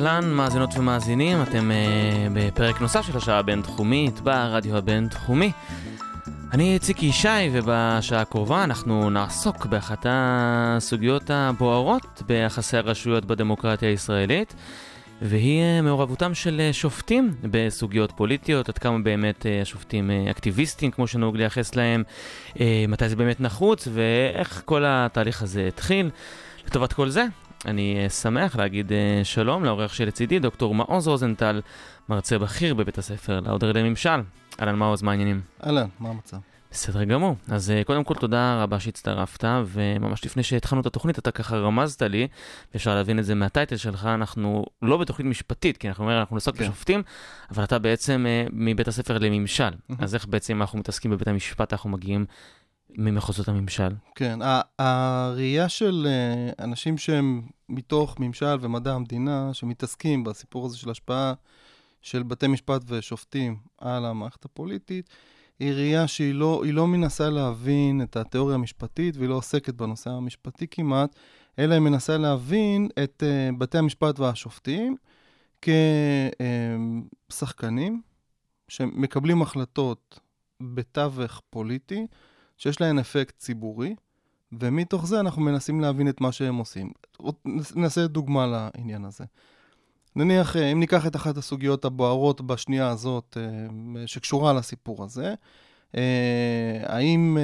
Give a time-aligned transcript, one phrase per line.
[0.00, 5.52] אהלן, מאזינות ומאזינים, אתם uh, בפרק נוסף של השעה הבינתחומית ברדיו הבינתחומי.
[6.52, 14.54] אני ציקי ישי, ובשעה הקרובה אנחנו נעסוק באחת הסוגיות הבוערות ביחסי הרשויות בדמוקרטיה הישראלית,
[15.22, 21.06] והיא uh, מעורבותם של uh, שופטים בסוגיות פוליטיות, עד כמה באמת uh, השופטים אקטיביסטים, כמו
[21.06, 22.02] שנהוג לייחס להם,
[22.88, 26.10] מתי זה באמת נחוץ, ואיך כל התהליך הזה התחיל.
[26.66, 27.26] לטובת כל זה,
[27.66, 31.60] אני uh, שמח להגיד uh, שלום לעורך שלצידי, דוקטור מעוז רוזנטל,
[32.08, 34.20] מרצה בכיר בבית הספר להודר לממשל.
[34.60, 35.40] אהלן מעוז, מה העניינים?
[35.66, 36.36] אהלן, מה המצב?
[36.70, 37.36] בסדר גמור.
[37.48, 42.02] אז uh, קודם כל תודה רבה שהצטרפת, וממש לפני שהתחלנו את התוכנית אתה ככה רמזת
[42.02, 42.28] לי,
[42.74, 46.56] ואפשר להבין את זה מהטייטל שלך, אנחנו לא בתוכנית משפטית, כי אנחנו אומרים, אנחנו נעסוק
[46.56, 46.64] כן.
[46.64, 47.02] בשופטים,
[47.50, 49.70] אבל אתה בעצם מבית הספר לממשל.
[49.98, 52.26] אז איך בעצם אנחנו מתעסקים בבית המשפט, אנחנו מגיעים
[52.96, 53.94] ממחוזות הממשל?
[54.14, 54.38] כן,
[54.78, 61.34] הראייה של אה, אנשים שהם מתוך ממשל ומדע המדינה, שמתעסקים בסיפור הזה של השפעה
[62.02, 65.10] של בתי משפט ושופטים על המערכת הפוליטית,
[65.58, 70.10] היא ראייה שהיא לא, היא לא מנסה להבין את התיאוריה המשפטית והיא לא עוסקת בנושא
[70.10, 71.16] המשפטי כמעט,
[71.58, 74.96] אלא היא מנסה להבין את uh, בתי המשפט והשופטים
[77.28, 78.02] כשחקנים
[78.68, 80.20] שמקבלים החלטות
[80.60, 82.06] בתווך פוליטי,
[82.60, 83.94] שיש להן אפקט ציבורי,
[84.52, 86.92] ומתוך זה אנחנו מנסים להבין את מה שהם עושים.
[87.74, 89.24] נעשה דוגמה לעניין הזה.
[90.16, 95.34] נניח, אה, אם ניקח את אחת הסוגיות הבוערות בשנייה הזאת, אה, שקשורה לסיפור הזה,
[95.96, 97.38] אה, האם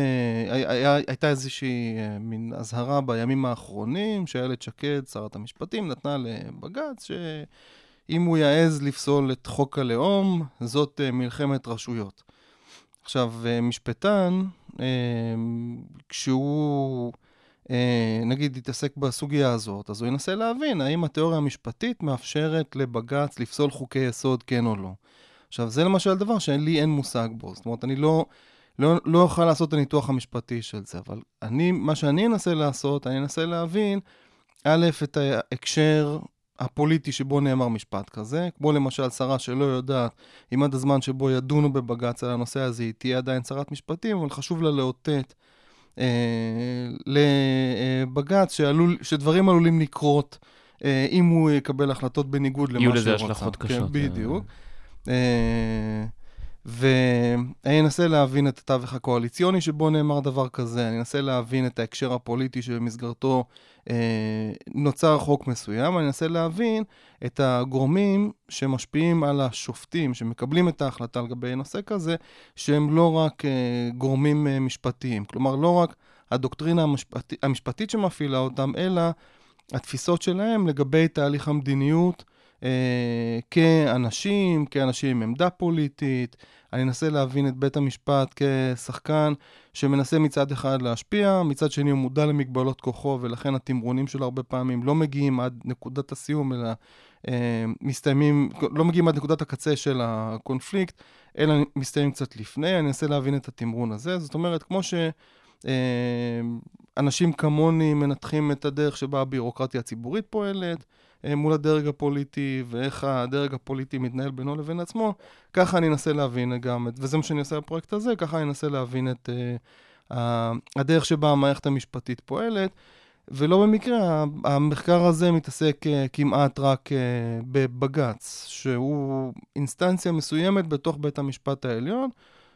[1.08, 8.82] הייתה איזושהי מין אזהרה בימים האחרונים שאיילת שקד, שרת המשפטים, נתנה לבג"ץ, שאם הוא יעז
[8.82, 12.22] לפסול את חוק הלאום, זאת מלחמת רשויות.
[13.06, 14.42] עכשיו, משפטן,
[16.08, 17.12] כשהוא
[17.70, 23.70] אה, נגיד יתעסק בסוגיה הזאת, אז הוא ינסה להבין האם התיאוריה המשפטית מאפשרת לבג"ץ לפסול
[23.70, 24.90] חוקי יסוד, כן או לא.
[25.48, 27.54] עכשיו, זה למשל דבר שלי אין מושג בו.
[27.54, 28.26] זאת אומרת, אני לא,
[28.78, 33.06] לא, לא אוכל לעשות את הניתוח המשפטי של זה, אבל אני, מה שאני אנסה לעשות,
[33.06, 34.00] אני אנסה להבין,
[34.64, 36.18] א', את ההקשר
[36.58, 40.14] הפוליטי שבו נאמר משפט כזה, כמו למשל שרה שלא יודעת
[40.54, 44.30] אם עד הזמן שבו ידונו בבג"ץ על הנושא הזה היא תהיה עדיין שרת משפטים, אבל
[44.30, 45.34] חשוב לה לאותת
[45.98, 46.04] אה,
[47.06, 50.38] לבג"ץ שעלול, שדברים עלולים לקרות
[50.84, 53.14] אה, אם הוא יקבל החלטות בניגוד למה שהוא יהיו רוצה.
[53.14, 53.92] לזה השלכות כן, קשות.
[53.92, 54.44] בדיוק.
[55.08, 56.04] אה,
[56.68, 62.12] ואני אנסה להבין את התווך הקואליציוני שבו נאמר דבר כזה, אני אנסה להבין את ההקשר
[62.12, 63.44] הפוליטי שבמסגרתו
[63.90, 66.84] אה, נוצר חוק מסוים, אני אנסה להבין
[67.26, 72.16] את הגורמים שמשפיעים על השופטים, שמקבלים את ההחלטה לגבי נושא כזה,
[72.56, 75.24] שהם לא רק אה, גורמים אה, משפטיים.
[75.24, 75.96] כלומר, לא רק
[76.30, 79.02] הדוקטרינה המשפט, המשפטית שמפעילה אותם, אלא
[79.72, 82.24] התפיסות שלהם לגבי תהליך המדיניות
[83.50, 86.36] כאנשים, כאנשים עם עמדה פוליטית.
[86.72, 89.32] אני אנסה להבין את בית המשפט כשחקן
[89.72, 94.82] שמנסה מצד אחד להשפיע, מצד שני הוא מודע למגבלות כוחו, ולכן התמרונים שלו הרבה פעמים
[94.82, 96.68] לא מגיעים עד נקודת הסיום, אלא
[97.28, 101.02] אה, מסתיימים, לא מגיעים עד נקודת הקצה של הקונפליקט,
[101.38, 102.78] אלא מסתיימים קצת לפני.
[102.78, 104.18] אני אנסה להבין את התמרון הזה.
[104.18, 104.94] זאת אומרת, כמו ש...
[105.66, 106.40] אה,
[106.96, 110.84] אנשים כמוני מנתחים את הדרך שבה הבירוקרטיה הציבורית פועלת אה,
[111.34, 115.14] מול הדרג הפוליטי, ואיך הדרג הפוליטי מתנהל בינו לבין עצמו,
[115.52, 119.10] ככה אני אנסה להבין גם, וזה מה שאני עושה בפרויקט הזה, ככה אני אנסה להבין
[119.10, 119.28] את
[120.10, 120.16] uh,
[120.76, 122.70] הדרך שבה המערכת המשפטית פועלת.
[123.28, 131.18] ולא במקרה, המחקר הזה מתעסק uh, כמעט רק uh, בבג"ץ, שהוא אינסטנציה מסוימת בתוך בית
[131.18, 132.10] המשפט העליון,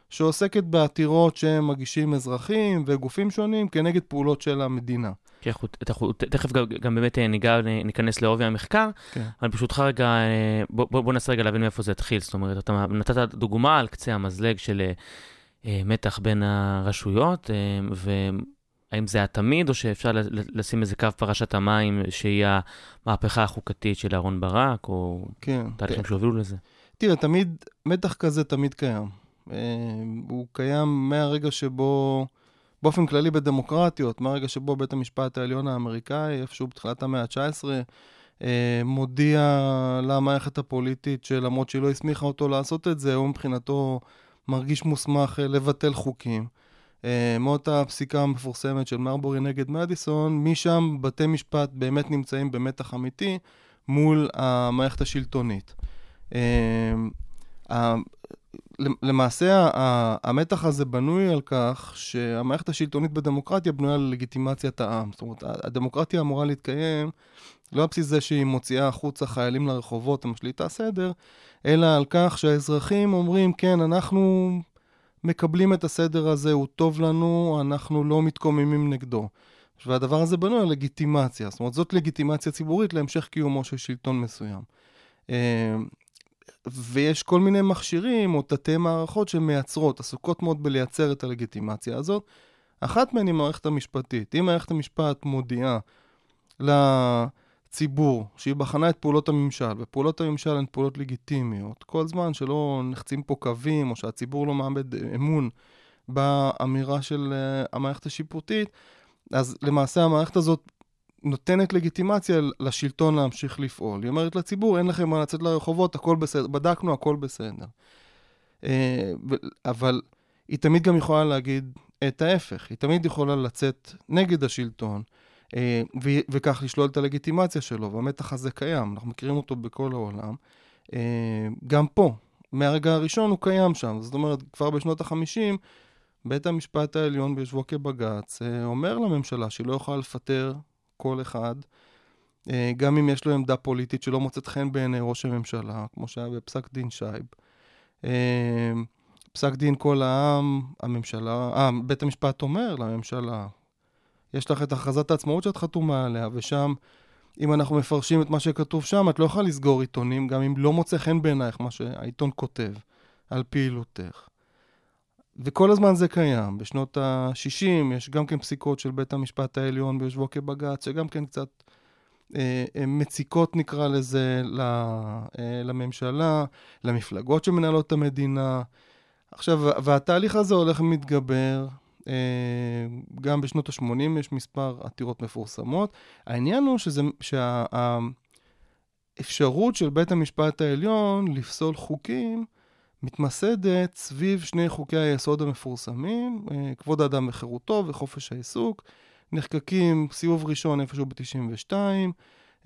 [0.09, 5.11] שעוסקת בעתירות שהם מגישים אזרחים וגופים שונים כנגד פעולות של המדינה.
[5.89, 9.27] אנחנו, תכף גם, גם באמת אה, ניגע, ניכנס לעובי המחקר, כן.
[9.41, 12.21] אבל ברשותך רגע, אה, בוא, בוא, בוא ננסה רגע להבין מאיפה זה התחיל.
[12.21, 14.91] זאת אומרת, אתה נתת דוגמה על קצה המזלג של אה,
[15.65, 17.55] אה, מתח בין הרשויות, אה,
[18.91, 22.45] והאם זה היה תמיד, או שאפשר לשים איזה קו פרשת המים, שהיא
[23.05, 25.65] המהפכה החוקתית של אהרן ברק, או כן.
[25.77, 26.55] תהליכים שהובילו לזה?
[26.97, 27.55] תראה, תמיד,
[27.85, 29.09] מתח כזה תמיד קיים.
[29.51, 29.57] אה,
[30.29, 32.27] הוא קיים מהרגע שבו,
[32.83, 37.63] באופן כללי בדמוקרטיות, מהרגע שבו בית המשפט העליון האמריקאי, איפשהו בתחילת המאה ה-19,
[38.43, 39.59] אה, מודיע
[40.03, 43.99] למערכת הפוליטית שלמרות שהיא לא הסמיכה אותו לעשות את זה, הוא מבחינתו
[44.47, 46.47] מרגיש מוסמך אה, לבטל חוקים.
[47.05, 53.37] אה, מאותה פסיקה המפורסמת של מרבורי נגד מדיסון, משם בתי משפט באמת נמצאים במתח אמיתי
[53.87, 55.75] מול המערכת השלטונית.
[58.81, 59.69] אה, למעשה
[60.23, 65.11] המתח הזה בנוי על כך שהמערכת השלטונית בדמוקרטיה בנויה על לגיטימציית העם.
[65.11, 67.09] זאת אומרת, הדמוקרטיה אמורה להתקיים
[67.71, 71.11] לא על בסיס זה שהיא מוציאה החוצה חיילים לרחובות ומשליטה סדר,
[71.65, 74.51] אלא על כך שהאזרחים אומרים, כן, אנחנו
[75.23, 79.29] מקבלים את הסדר הזה, הוא טוב לנו, אנחנו לא מתקוממים נגדו.
[79.85, 84.61] והדבר הזה בנוי על לגיטימציה, זאת אומרת, זאת לגיטימציה ציבורית להמשך קיומו של שלטון מסוים.
[86.67, 92.25] אה, ויש כל מיני מכשירים או תתי מערכות שמייצרות, עסוקות מאוד בלייצר את הלגיטימציה הזאת.
[92.81, 94.35] אחת מהן היא מערכת המשפטית.
[94.35, 95.79] אם מערכת המשפט מודיעה
[96.59, 103.23] לציבור שהיא בחנה את פעולות הממשל, ופעולות הממשל הן פעולות לגיטימיות, כל זמן שלא נחצים
[103.23, 105.49] פה קווים, או שהציבור לא מאבד אמון
[106.07, 108.69] באמירה של uh, המערכת השיפוטית,
[109.33, 110.71] אז למעשה המערכת הזאת
[111.23, 114.03] נותנת לגיטימציה לשלטון להמשיך לפעול.
[114.03, 117.65] היא אומרת לציבור, אין לכם מה לצאת לרחובות, הכל בסדר, בדקנו, הכל בסדר.
[118.63, 119.11] אה,
[119.65, 120.01] אבל
[120.47, 121.77] היא תמיד גם יכולה להגיד
[122.07, 125.03] את ההפך, היא תמיד יכולה לצאת נגד השלטון,
[125.55, 125.81] אה,
[126.29, 130.35] וכך לשלול את הלגיטימציה שלו, והמתח הזה קיים, אנחנו מכירים אותו בכל העולם.
[130.93, 132.13] אה, גם פה,
[132.51, 135.57] מהרגע הראשון הוא קיים שם, זאת אומרת, כבר בשנות ה-50,
[136.25, 140.53] בית המשפט העליון ביושבו כבג"ץ אומר לממשלה שהיא לא יכולה לפטר
[141.01, 141.55] כל אחד,
[142.49, 146.29] אה, גם אם יש לו עמדה פוליטית שלא מוצאת חן בעיני ראש הממשלה, כמו שהיה
[146.29, 147.25] בפסק דין שייב.
[148.05, 148.71] אה,
[149.33, 153.47] פסק דין כל העם, הממשלה, אה, בית המשפט אומר לממשלה,
[154.33, 156.73] יש לך את הכרזת העצמאות שאת חתומה עליה, ושם,
[157.39, 160.73] אם אנחנו מפרשים את מה שכתוב שם, את לא יכולה לסגור עיתונים, גם אם לא
[160.73, 162.73] מוצא חן בעינייך מה שהעיתון כותב
[163.29, 164.30] על פעילותך.
[165.43, 166.57] וכל הזמן זה קיים.
[166.57, 171.63] בשנות ה-60 יש גם כן פסיקות של בית המשפט העליון ביושבו כבג"ץ, שגם כן קצת
[172.35, 176.45] אה, אה, מציקות, נקרא לזה, ל, אה, לממשלה,
[176.83, 178.61] למפלגות שמנהלות את המדינה.
[179.31, 181.67] עכשיו, והתהליך הזה הולך ומתגבר.
[182.07, 182.13] אה,
[183.21, 185.93] גם בשנות ה-80 יש מספר עתירות מפורסמות.
[186.27, 187.01] העניין הוא שזה,
[189.19, 192.45] שהאפשרות של בית המשפט העליון לפסול חוקים,
[193.03, 198.83] מתמסדת סביב שני חוקי היסוד המפורסמים, אה, כבוד האדם וחירותו וחופש העיסוק,
[199.31, 201.73] נחקקים סיבוב ראשון איפשהו ב-92,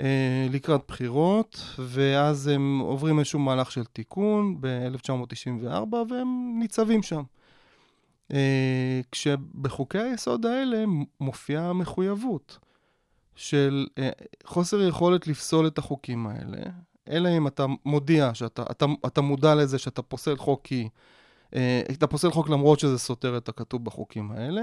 [0.01, 7.23] אה, לקראת בחירות, ואז הם עוברים איזשהו מהלך של תיקון ב-1994, והם ניצבים שם.
[8.33, 10.83] אה, כשבחוקי היסוד האלה
[11.19, 12.59] מופיעה המחויבות
[13.35, 13.87] של
[14.45, 16.57] חוסר יכולת לפסול את החוקים האלה,
[17.09, 20.89] אלא אם אתה מודיע שאתה אתה, אתה מודע לזה שאתה פוסל חוק כי...
[21.55, 24.61] אה, אתה פוסל חוק למרות שזה סותר את הכתוב בחוקים האלה.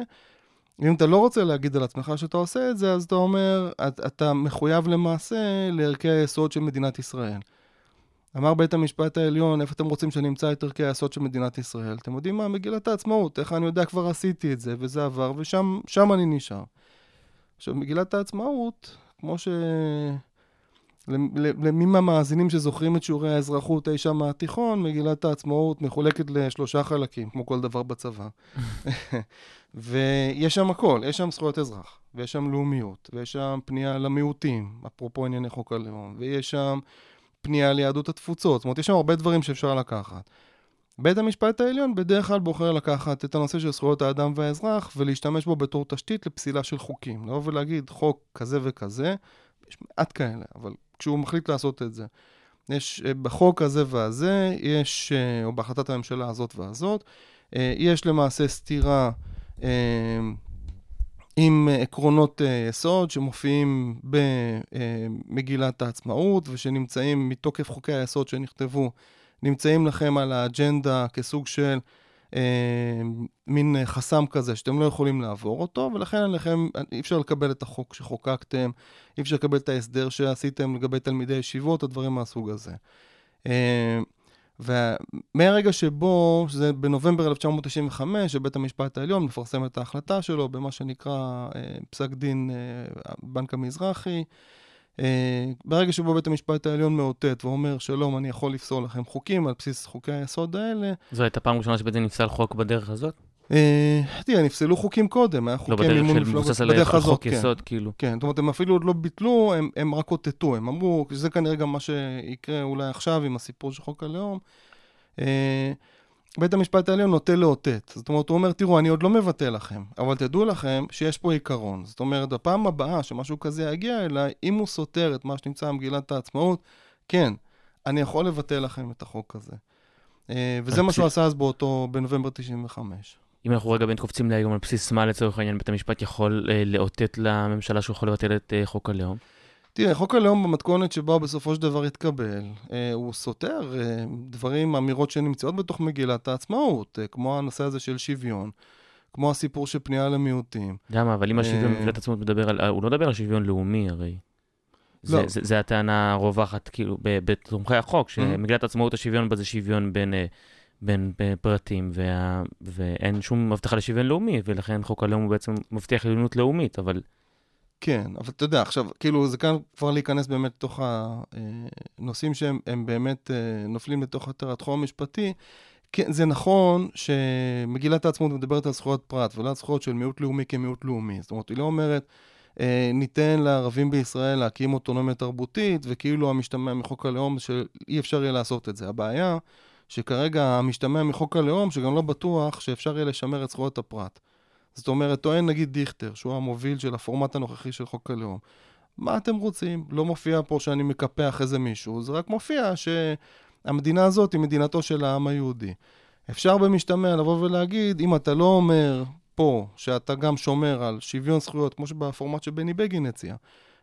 [0.83, 4.07] אם אתה לא רוצה להגיד על עצמך שאתה עושה את זה, אז אתה אומר, אתה,
[4.07, 7.41] אתה מחויב למעשה לערכי היסוד של מדינת ישראל.
[8.37, 11.97] אמר בית המשפט העליון, איפה אתם רוצים שנמצא את ערכי היסוד של מדינת ישראל?
[11.97, 12.49] אתם יודעים מה?
[12.49, 16.63] מגילת העצמאות, איך אני יודע, כבר עשיתי את זה, וזה עבר, ושם אני נשאר.
[17.57, 19.49] עכשיו, מגילת העצמאות, כמו ש...
[21.09, 27.47] למי מהמאזינים שזוכרים את שיעורי האזרחות אי שם מהתיכון, מגילת העצמאות מחולקת לשלושה חלקים, כמו
[27.47, 28.29] כל דבר בצבא.
[29.75, 35.27] ויש שם הכל, יש שם זכויות אזרח, ויש שם לאומיות, ויש שם פנייה למיעוטים, אפרופו
[35.27, 36.79] ענייני חוק הלאום, ויש שם
[37.43, 40.31] פנייה ליהדות התפוצות, זאת אומרת, יש שם הרבה דברים שאפשר לקחת.
[40.99, 45.57] בית המשפט העליון בדרך כלל בוחר לקחת את הנושא של זכויות האדם והאזרח ולהשתמש בו
[45.57, 47.25] בתור תשתית לפסילה של חוקים.
[47.25, 49.15] לבוא ולהגיד חוק כזה וכזה,
[49.69, 52.07] יש מעט כאלה, אבל כשהוא מחליט לעשות את זה.
[52.69, 57.05] יש אה, בחוק הזה והזה, יש, אה, או בהחלטת הממשלה הזאת והזאת,
[57.57, 59.11] אה, יש למעשה סתירה
[61.37, 64.01] עם עקרונות יסוד שמופיעים
[65.29, 68.91] במגילת העצמאות ושנמצאים מתוקף חוקי היסוד שנכתבו,
[69.43, 71.79] נמצאים לכם על האג'נדה כסוג של
[73.47, 77.95] מין חסם כזה שאתם לא יכולים לעבור אותו, ולכן עליכם, אי אפשר לקבל את החוק
[77.95, 78.71] שחוקקתם,
[79.17, 82.73] אי אפשר לקבל את ההסדר שעשיתם לגבי תלמידי ישיבות, או דברים מהסוג הזה.
[83.47, 84.01] אה,
[84.61, 91.61] ומהרגע שבו, שזה בנובמבר 1995, שבית המשפט העליון מפרסם את ההחלטה שלו במה שנקרא אה,
[91.91, 94.23] פסק דין אה, בנק המזרחי, אה,
[95.65, 99.87] ברגע שבו בית המשפט העליון מאותת ואומר, שלום, אני יכול לפסול לכם חוקים על בסיס
[99.87, 100.93] חוקי היסוד האלה.
[101.13, 103.15] זו הייתה פעם ראשונה שבעצם נפסל חוק בדרך הזאת?
[103.53, 107.23] אה, תראה, נפסלו חוקים קודם, היה חוקי מימון מפלגות, בדרך הזאת, לא, בדרך של חוק
[107.23, 107.31] כן.
[107.33, 107.93] יסוד, כאילו.
[107.99, 111.31] כן, זאת אומרת, הם אפילו עוד לא ביטלו, הם, הם רק אותתו, הם אמרו, שזה
[111.31, 114.39] כנראה גם מה שיקרה אולי עכשיו עם הסיפור של חוק הלאום.
[116.39, 117.93] בית המשפט העליון נוטה לאותת.
[117.95, 121.33] זאת אומרת, הוא אומר, תראו, אני עוד לא מבטל לכם, אבל תדעו לכם שיש פה
[121.33, 121.85] עיקרון.
[121.85, 126.13] זאת אומרת, בפעם הבאה שמשהו כזה יגיע אליי, אם הוא סותר את מה שנמצא במגילת
[126.13, 126.63] העצמאות,
[127.09, 127.35] כן,
[127.87, 129.57] אני יכול לבטל לכם את החוק הזה.
[130.31, 133.17] אה, וזה מה שהוא עשה אז באותו, בנובמבר 95.
[133.47, 136.65] אם אנחנו רגע בין קופצים להיום על בסיס מה לצורך העניין בית המשפט יכול אה,
[136.65, 139.17] לאותת לממשלה שהוא יכול לבטל את אה, חוק הלאום?
[139.73, 144.77] תראה, חוק הלאום במתכונת שבה הוא בסופו של דבר התקבל, אה, הוא סותר אה, דברים,
[144.77, 148.51] אמירות שנמצאות בתוך מגילת העצמאות, אה, כמו הנושא הזה של שוויון,
[149.13, 150.77] כמו הסיפור של פנייה למיעוטים.
[150.91, 151.15] למה?
[151.15, 152.61] אבל אם השוויון במגילת העצמאות מדבר על...
[152.61, 154.17] הוא לא מדבר על שוויון לאומי הרי.
[155.03, 155.29] זה, לא.
[155.29, 158.13] זה, זה הטענה הרווחת, כאילו, בתומכי החוק, Mm-hmm.
[158.13, 160.15] שמגילת העצמאות השוויון בה זה שוויון בין,
[160.83, 166.07] בין אה, פרטים, וה, ואין שום הבטחה לשוויון לאומי, ולכן חוק הלאום הוא בעצם מבטיח
[166.07, 167.01] עליונות לאומית, אבל
[167.85, 170.81] כן, אבל אתה יודע, עכשיו, כאילו, זה כאן כבר להיכנס באמת לתוך
[171.99, 175.33] הנושאים שהם הם באמת אה, נופלים לתוך התחום המשפטי.
[175.93, 180.47] כן, זה נכון שמגילת העצמאות מדברת על זכויות פרט ולא על זכויות של מיעוט לאומי
[180.47, 181.23] כמיעוט לאומי.
[181.23, 182.07] זאת אומרת, היא לא אומרת,
[182.61, 188.69] אה, ניתן לערבים בישראל להקים אוטונומיה תרבותית, וכאילו המשתמע מחוק הלאום שאי אפשר יהיה לעשות
[188.69, 188.89] את זה.
[188.89, 189.39] הבעיה
[189.89, 194.21] שכרגע המשתמע מחוק הלאום, שגם לא בטוח שאפשר יהיה לשמר את זכויות הפרט.
[194.75, 198.39] זאת אומרת, טוען נגיד דיכטר, שהוא המוביל של הפורמט הנוכחי של חוק הלאום.
[198.99, 199.85] מה אתם רוצים?
[199.91, 205.05] לא מופיע פה שאני מקפח איזה מישהו, זה רק מופיע שהמדינה הזאת היא מדינתו של
[205.05, 205.75] העם היהודי.
[206.31, 211.75] אפשר במשתמע לבוא ולהגיד, אם אתה לא אומר פה שאתה גם שומר על שוויון זכויות,
[211.75, 213.35] כמו שבפורמט שבני בגין הציע,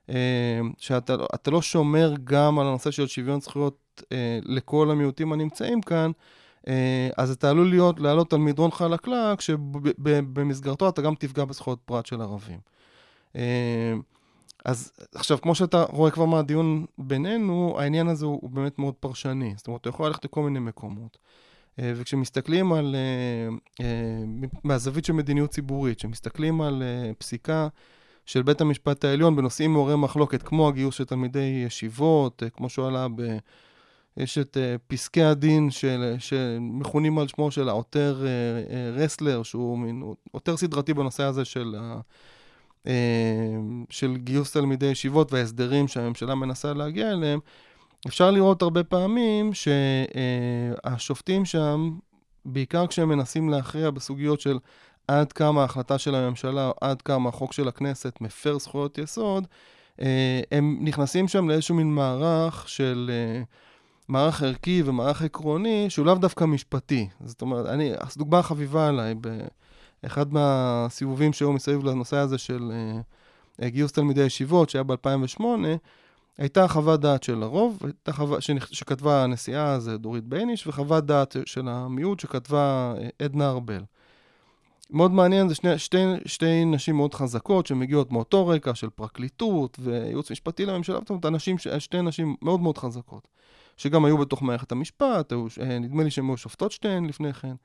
[0.09, 5.81] אה, שאתה אתה לא שומר גם על הנושא של שוויון זכויות אה, לכל המיעוטים הנמצאים
[5.81, 6.11] כאן,
[7.17, 12.21] אז אתה עלול להיות, לעלות על מדרון חלקלק, שבמסגרתו אתה גם תפגע בזכויות פרט של
[12.21, 12.59] ערבים.
[13.35, 13.93] אה,
[14.65, 19.53] אז עכשיו, כמו שאתה רואה כבר מהדיון בינינו, העניין הזה הוא, הוא באמת מאוד פרשני.
[19.57, 21.17] זאת אומרת, הוא יכול ללכת לכל מיני מקומות.
[21.79, 24.23] אה, וכשמסתכלים על, אה, אה,
[24.63, 27.67] מהזווית של מדיניות ציבורית, כשמסתכלים על אה, פסיקה
[28.25, 32.87] של בית המשפט העליון בנושאים מעוררי מחלוקת, כמו הגיוס של תלמידי ישיבות, אה, כמו שהוא
[32.87, 33.37] עלה ב...
[34.19, 38.23] יש את uh, פסקי הדין של, שמכונים על שמו של העותר uh,
[38.71, 42.89] uh, רסלר, שהוא מין עותר סדרתי בנושא הזה של, uh, uh,
[43.89, 47.39] של גיוס תלמידי ישיבות וההסדרים שהממשלה מנסה להגיע אליהם.
[48.07, 51.91] אפשר לראות הרבה פעמים שהשופטים שם,
[52.45, 54.59] בעיקר כשהם מנסים להכריע בסוגיות של
[55.07, 59.47] עד כמה ההחלטה של הממשלה, או עד כמה החוק של הכנסת מפר זכויות יסוד,
[59.97, 60.01] uh,
[60.51, 63.11] הם נכנסים שם לאיזשהו מין מערך של...
[63.45, 63.68] Uh,
[64.09, 67.07] מערך ערכי ומערך עקרוני שהוא לאו דווקא משפטי.
[67.25, 69.15] זאת אומרת, אני, דוגמה חביבה עליי,
[70.03, 72.71] באחד מהסיבובים שהיו מסביב לנושא הזה של
[73.61, 75.43] uh, גיוס תלמידי ישיבות, שהיה ב-2008,
[76.37, 78.39] הייתה חוות דעת של הרוב, הייתה חוות,
[78.71, 83.83] שכתבה הנשיאה, זה דורית בייניש, וחוות דעת של המיעוט שכתבה uh, עדנה ארבל.
[84.89, 90.31] מאוד מעניין, זה שני, שתי, שתי נשים מאוד חזקות שמגיעות מאותו רקע של פרקליטות וייעוץ
[90.31, 91.39] משפטי לממשלה, זאת אומרת,
[91.79, 93.27] שתי נשים מאוד מאוד חזקות.
[93.79, 95.45] שגם היו בתוך מערכת המשפט, היו,
[95.81, 97.55] נדמה לי שהן היו שופטות שתיהן לפני כן.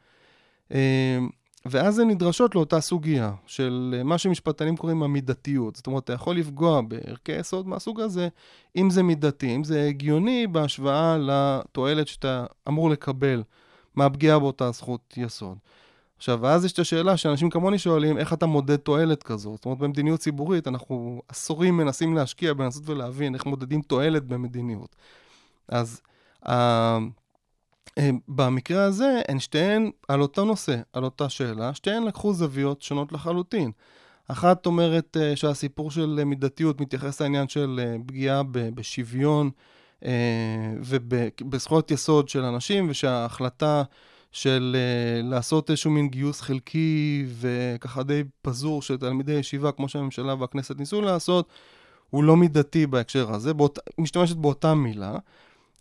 [1.66, 5.76] ואז הן נדרשות לאותה סוגיה של מה שמשפטנים קוראים המידתיות.
[5.76, 8.28] זאת אומרת, אתה יכול לפגוע בערכי יסוד מהסוג הזה,
[8.76, 13.42] אם זה מידתי, אם זה הגיוני בהשוואה לתועלת שאתה אמור לקבל
[13.94, 15.58] מהפגיעה באותה זכות יסוד.
[16.16, 19.56] עכשיו, ואז יש את השאלה שאנשים כמוני שואלים, איך אתה מודד תועלת כזאת?
[19.56, 24.96] זאת אומרת, במדיניות ציבורית אנחנו עשורים מנסים להשקיע בנסות ולהבין איך מודדים תועלת במדיניות.
[25.68, 26.00] אז
[26.46, 26.50] uh,
[28.28, 33.70] במקרה הזה, הן שתיהן על אותו נושא, על אותה שאלה, שתיהן לקחו זוויות שונות לחלוטין.
[34.28, 39.50] אחת אומרת uh, שהסיפור של uh, מידתיות מתייחס לעניין של uh, פגיעה ב- בשוויון
[40.00, 40.06] uh,
[40.84, 43.82] ובזכויות יסוד של אנשים, ושההחלטה
[44.32, 50.34] של uh, לעשות איזשהו מין גיוס חלקי וככה די פזור של תלמידי ישיבה, כמו שהממשלה
[50.34, 51.48] והכנסת ניסו לעשות,
[52.10, 55.16] הוא לא מידתי בהקשר הזה, באות, משתמשת באותה מילה.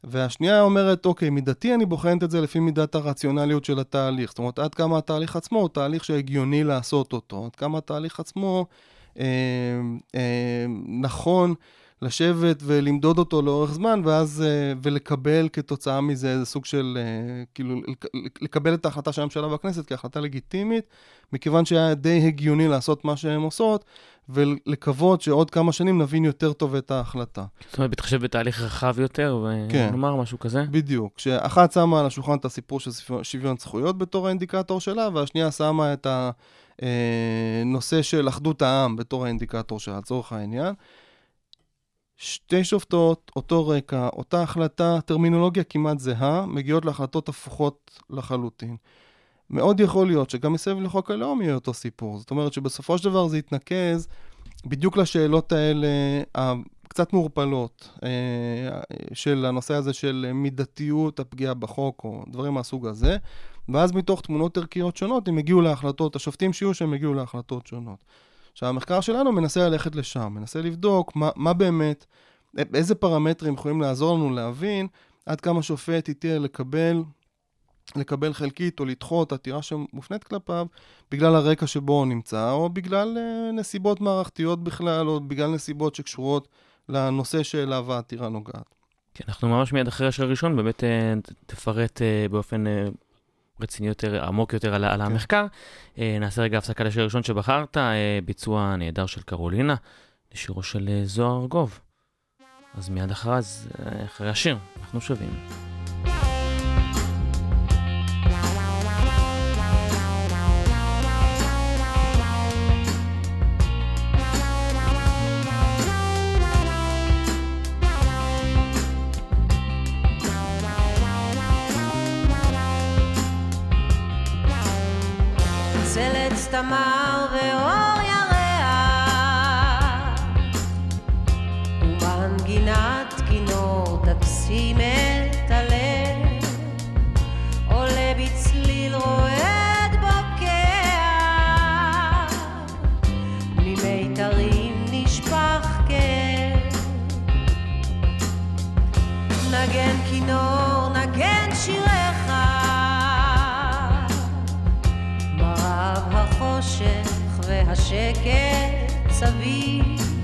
[0.04, 4.30] והשנייה אומרת, אוקיי, מידתי אני בוחנת את זה לפי מידת הרציונליות של התהליך.
[4.30, 8.66] זאת אומרת, עד כמה התהליך עצמו הוא תהליך שהגיוני לעשות אותו, עד כמה התהליך עצמו
[9.20, 9.26] אה,
[10.16, 10.66] אה,
[11.02, 11.54] נכון
[12.04, 17.82] לשבת ולמדוד אותו לאורך זמן, ואז, אה, ולקבל כתוצאה מזה איזה סוג של, אה, כאילו,
[18.42, 20.86] לקבל את ההחלטה של הממשלה והכנסת כהחלטה לגיטימית,
[21.34, 23.86] מכיוון שהיה די הגיוני לעשות מה שהן עושות,
[24.30, 27.46] ולקוות שעוד כמה שנים נבין יותר טוב את ההחלטה.
[27.70, 30.22] זאת אומרת, בהתחשב בתהליך רחב יותר, ונאמר כן.
[30.22, 30.64] משהו כזה?
[30.72, 31.20] בדיוק.
[31.20, 32.92] שאחת שמה על השולחן את הסיפור של
[33.24, 36.08] שוויון זכויות בתור האינדיקטור שלה, והשנייה שמה את
[36.82, 40.74] הנושא של אחדות העם בתור האינדיקטור שלה, לצורך העניין.
[42.18, 48.78] שתי שופטות, אותו רקע, אותה החלטה, טרמינולוגיה כמעט זהה, מגיעות להחלטות הפוכות לחלוטין.
[49.50, 52.18] מאוד יכול להיות שגם מסביב לחוק הלאום יהיה אותו סיפור.
[52.18, 54.08] זאת אומרת שבסופו של דבר זה יתנקז
[54.66, 55.88] בדיוק לשאלות האלה
[56.36, 58.82] הקצת מעורפלות אה,
[59.14, 63.18] של הנושא הזה של מידתיות הפגיעה בחוק או דברים מהסוג הזה,
[63.70, 68.04] ואז מתוך תמונות ערכיות שונות הם הגיעו להחלטות, השופטים שיהיו שהם הגיעו להחלטות שונות.
[68.52, 72.06] עכשיו, המחקר שלנו מנסה ללכת לשם, מנסה לבדוק מה, מה באמת,
[72.74, 74.88] איזה פרמטרים יכולים לעזור לנו להבין
[75.26, 77.04] עד כמה שופט יתהיה לקבל,
[77.96, 80.66] לקבל חלקית או לדחות עתירה שמופנית כלפיו
[81.12, 86.48] בגלל הרקע שבו הוא נמצא, או בגלל uh, נסיבות מערכתיות בכלל, או בגלל נסיבות שקשורות
[86.90, 88.76] לנושא שאליו העתירה נוגעת.
[89.14, 92.64] כן, אנחנו ממש מיד אחרי השיר הראשון, באמת uh, תפרט uh, באופן
[93.62, 95.02] רציני יותר, עמוק יותר על, על כן.
[95.02, 95.46] המחקר.
[95.98, 97.78] נעשה רגע הפסקה לשיר הראשון שבחרת,
[98.26, 99.76] ביצוע נהדר של קרולינה,
[100.34, 101.80] לשירו של זוהר ארגוב.
[102.74, 103.40] אז מיד אחרי,
[104.06, 105.73] אחרי השיר, אנחנו שווים.
[126.54, 129.42] תמר ואור ירח.
[131.82, 136.46] ומנגינת כינור תקסים את הלב.
[137.72, 140.48] עולה בצליל רועד בוקע.
[143.56, 146.74] ממיתרים נשפך כאב
[149.52, 152.03] נגן כינור נגן שיריך
[157.94, 160.23] והשקט סביב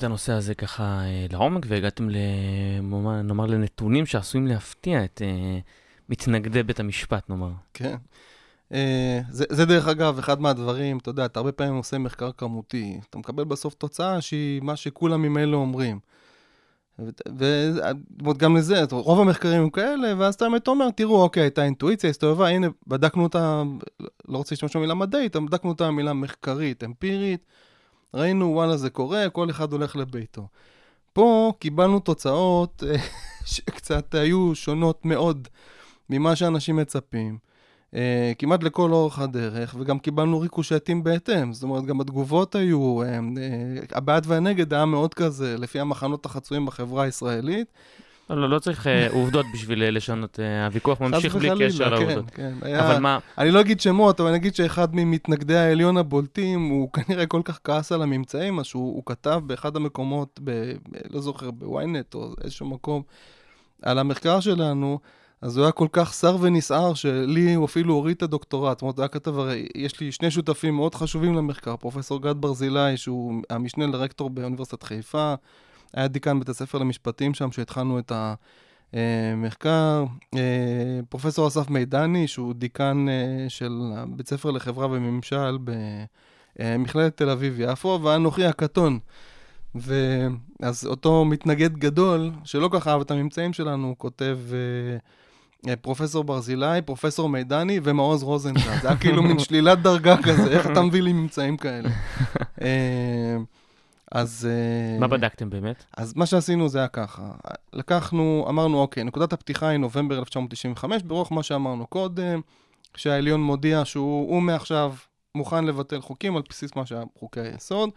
[0.00, 5.58] את הנושא הזה ככה אה, לעומק והגעתם, למאמר- נאמר, לנתונים שעשויים להפתיע את אה,
[6.08, 7.50] מתנגדי בית המשפט, נאמר.
[7.74, 7.96] כן.
[8.72, 13.00] אה, זה, זה דרך אגב אחד מהדברים, אתה יודע, אתה הרבה פעמים עושה מחקר כמותי,
[13.10, 15.98] אתה מקבל בסוף תוצאה שהיא מה שכולם ממילא אומרים.
[18.24, 22.48] וגם לזה, רוב המחקרים הם כאלה, ואז אתה באמת אומר, תראו, אוקיי, הייתה אינטואיציה, הסתובבה,
[22.48, 23.62] הנה, בדקנו אותה,
[24.28, 27.46] לא רוצה להשתמש במילה מדעית, בדקנו אותה במילה מחקרית, אמפירית,
[28.14, 30.46] ראינו, וואלה, זה קורה, כל אחד הולך לביתו.
[31.12, 32.96] פה קיבלנו תוצאות אה,
[33.54, 35.48] שקצת היו שונות מאוד
[36.10, 37.38] ממה שאנשים מצפים.
[37.90, 37.94] Uh,
[38.38, 41.52] כמעט לכל אורך הדרך, וגם קיבלנו ריקושטים בהתאם.
[41.52, 46.66] זאת אומרת, גם התגובות היו, uh, uh, הבעד והנגד היה מאוד כזה, לפי המחנות החצויים
[46.66, 47.68] בחברה הישראלית.
[48.30, 52.30] לא, לא, לא צריך אה, עובדות בשביל אה, לשנות, אה, הוויכוח ממשיך בלי קשר לעובדות.
[52.30, 52.66] כן, כן.
[52.66, 56.88] היה, אבל מה, אני לא אגיד שמות, אבל אני אגיד שאחד ממתנגדי העליון הבולטים, הוא
[56.94, 60.72] כנראה כל כך כעס על הממצאים, אז שהוא הוא כתב באחד המקומות, ב,
[61.10, 63.02] לא זוכר, בוויינט או איזשהו מקום,
[63.82, 64.98] על המחקר שלנו,
[65.42, 68.78] אז הוא היה כל כך שר ונסער, שלי הוא אפילו הוריד את הדוקטורט.
[68.78, 72.96] זאת אומרת, היה כתב, הרי יש לי שני שותפים מאוד חשובים למחקר, פרופסור גד ברזילי,
[72.96, 75.34] שהוא המשנה לרקטור באוניברסיטת חיפה,
[75.94, 78.12] היה דיקן בית הספר למשפטים שם, שהתחלנו את
[78.92, 80.04] המחקר.
[80.34, 80.40] אה,
[81.08, 85.58] פרופסור אסף מידני, שהוא דיקן אה, של בית ספר לחברה וממשל
[86.58, 88.98] במכללת תל אביב-יפו, ואנוכי הקטון.
[89.74, 95.76] ואז אותו מתנגד גדול, שלא כל כך אהב את הממצאים שלנו, הוא כותב אה, אה,
[95.76, 98.60] פרופסור ברזילי, פרופסור מידני ומעוז רוזנטל.
[98.82, 101.88] זה היה כאילו מין שלילת דרגה כזה, איך אתה מביא לי ממצאים כאלה?
[104.10, 104.48] אז...
[104.50, 105.84] אה, מה בדקתם באמת?
[105.96, 107.30] אז מה שעשינו זה היה ככה,
[107.72, 112.40] לקחנו, אמרנו, אוקיי, נקודת הפתיחה היא נובמבר 1995, ברוח מה שאמרנו קודם,
[112.96, 114.94] שהעליון מודיע שהוא הוא מעכשיו
[115.34, 117.90] מוכן לבטל חוקים על בסיס מה שהיה חוקי היסוד,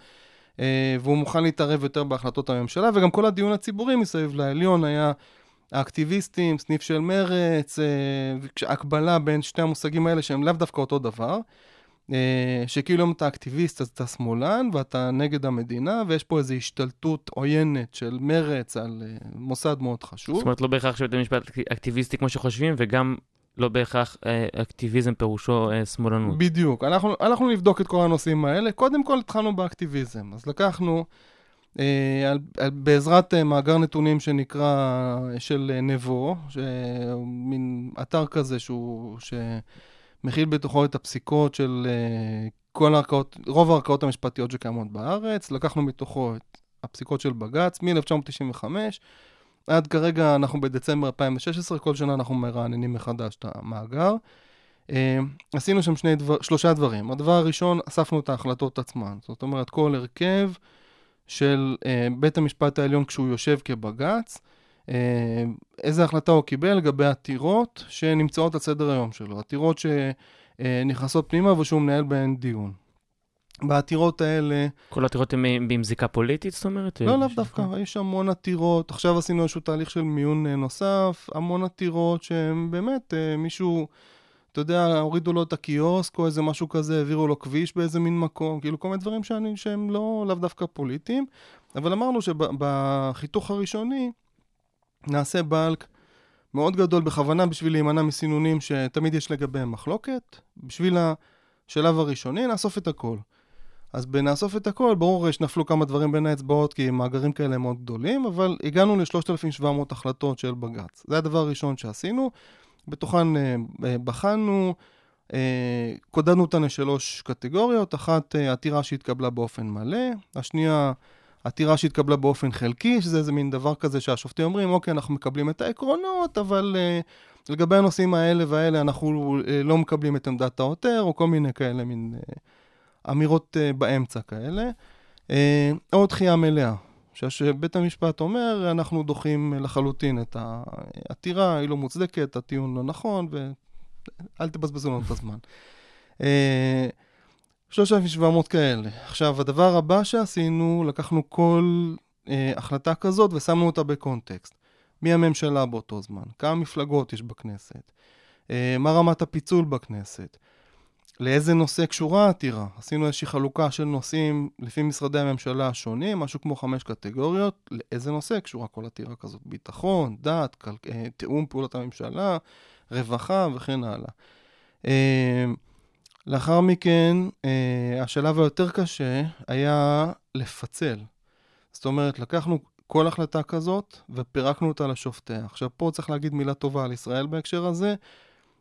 [0.60, 5.12] אה, והוא מוכן להתערב יותר בהחלטות הממשלה, וגם כל הדיון הציבורי מסביב לעליון היה
[5.72, 11.40] האקטיביסטים, סניף של מרץ, אה, הקבלה בין שני המושגים האלה שהם לאו דווקא אותו דבר.
[12.12, 17.30] אה, שכאילו אם אתה אקטיביסט אז אתה שמאלן ואתה נגד המדינה, ויש פה איזו השתלטות
[17.34, 20.36] עוינת של מרץ על אה, מוסד מאוד חשוב.
[20.36, 23.16] זאת אומרת, לא בהכרח שבית המשפט אקט- אקטיביסטי כמו שחושבים, וגם
[23.58, 26.38] לא בהכרח אה, אקטיביזם פירושו שמאלנות.
[26.38, 26.84] בדיוק.
[26.84, 28.72] אנחנו, אנחנו נבדוק את כל הנושאים האלה.
[28.72, 30.34] קודם כל התחלנו באקטיביזם.
[30.34, 31.06] אז לקחנו,
[31.80, 36.36] אה, על, על, בעזרת אה, מאגר נתונים שנקרא, של אה, נבו,
[37.26, 39.18] מין אתר כזה שהוא,
[40.24, 45.52] שמכיל בתוכו את הפסיקות של אה, כל הערכאות, רוב הערכאות המשפטיות שקיימות בארץ.
[45.52, 48.64] לקחנו מתוכו את הפסיקות של בג"ץ מ-1995.
[49.68, 54.16] עד כרגע אנחנו בדצמבר 2016, כל שנה אנחנו מרעננים מחדש את המאגר.
[54.92, 54.94] Uh,
[55.56, 57.12] עשינו שם שני דבר, שלושה דברים.
[57.12, 59.18] הדבר הראשון, אספנו את ההחלטות עצמן.
[59.28, 60.52] זאת אומרת, כל הרכב
[61.28, 61.88] של uh,
[62.20, 64.38] בית המשפט העליון כשהוא יושב כבג"ץ,
[65.84, 69.40] איזה החלטה הוא קיבל לגבי עתירות שנמצאות על סדר היום שלו.
[69.40, 69.78] עתירות
[70.60, 72.72] שנכנסות פנימה ושהוא מנהל בהן דיון.
[73.62, 77.02] בעתירות האלה, כל העתירות הן עם- זיקה פוליטית, זאת אומרת?
[77.02, 78.92] לא, אה, לאו ש- דווקא, יש המון עתירות.
[78.92, 83.88] עכשיו עשינו איזשהו תהליך של מיון אה, נוסף, המון עתירות שהן באמת, אה, מישהו,
[84.52, 88.20] אתה יודע, הורידו לו את הקיוסק או איזה משהו כזה, העבירו לו כביש באיזה מין
[88.20, 91.26] מקום, כאילו כל מיני דברים שאני, שהם לא לאו דווקא פוליטיים,
[91.76, 94.12] אבל אמרנו שבחיתוך הראשוני
[95.08, 95.88] נעשה בלק
[96.54, 100.38] מאוד גדול בכוונה בשביל להימנע מסינונים שתמיד יש לגביהם מחלוקת.
[100.58, 100.98] בשביל
[101.68, 103.18] השלב הראשוני נאסוף את הכל.
[103.94, 108.26] אז בנאסוף את הכל, ברור שנפלו כמה דברים בין האצבעות, כי מאגרים כאלה מאוד גדולים,
[108.26, 111.04] אבל הגענו ל-3,700 החלטות של בג"ץ.
[111.08, 112.32] זה הדבר הראשון שעשינו.
[112.88, 114.76] בתוכן אה, אה, בחנו,
[115.34, 117.96] אה, קודדנו אותן לשלוש קטגוריות.
[117.96, 120.08] אחת, עתירה שהתקבלה באופן מלא.
[120.36, 120.92] השנייה,
[121.44, 125.62] עתירה שהתקבלה באופן חלקי, שזה איזה מין דבר כזה שהשופטים אומרים, אוקיי, אנחנו מקבלים את
[125.62, 127.00] העקרונות, אבל אה,
[127.50, 131.84] לגבי הנושאים האלה והאלה אנחנו אה, לא מקבלים את עמדת העותר, או כל מיני כאלה
[131.84, 132.14] מין...
[132.16, 132.34] אה,
[133.12, 134.70] אמירות uh, באמצע כאלה,
[135.28, 135.34] uh,
[135.94, 136.76] או דחייה מלאה.
[137.14, 144.50] שבית המשפט אומר, אנחנו דוחים לחלוטין את העתירה, היא לא מוצדקת, הטיעון לא נכון, ואל
[144.50, 145.38] תבזבזו לנו את הזמן.
[146.22, 146.24] Uh,
[147.74, 148.90] 3,700 כאלה.
[149.06, 151.94] עכשיו, הדבר הבא שעשינו, לקחנו כל
[152.26, 154.54] uh, החלטה כזאת ושמנו אותה בקונטקסט.
[155.02, 156.24] מי הממשלה באותו זמן?
[156.40, 157.92] כמה מפלגות יש בכנסת?
[158.48, 160.38] Uh, מה רמת הפיצול בכנסת?
[161.20, 162.68] לאיזה נושא קשורה העתירה.
[162.78, 168.40] עשינו איזושהי חלוקה של נושאים לפי משרדי הממשלה השונים, משהו כמו חמש קטגוריות, לאיזה נושא
[168.40, 169.42] קשורה כל עתירה כזאת.
[169.46, 170.72] ביטחון, דת, כל...
[171.18, 172.38] תיאום פעולות הממשלה,
[172.92, 174.10] רווחה וכן הלאה.
[176.28, 180.06] לאחר מכן, אה, השלב היותר קשה היה
[180.36, 181.00] לפצל.
[181.74, 185.46] זאת אומרת, לקחנו כל החלטה כזאת ופירקנו אותה לשופטיה.
[185.46, 187.96] עכשיו, פה צריך להגיד מילה טובה על ישראל בהקשר הזה.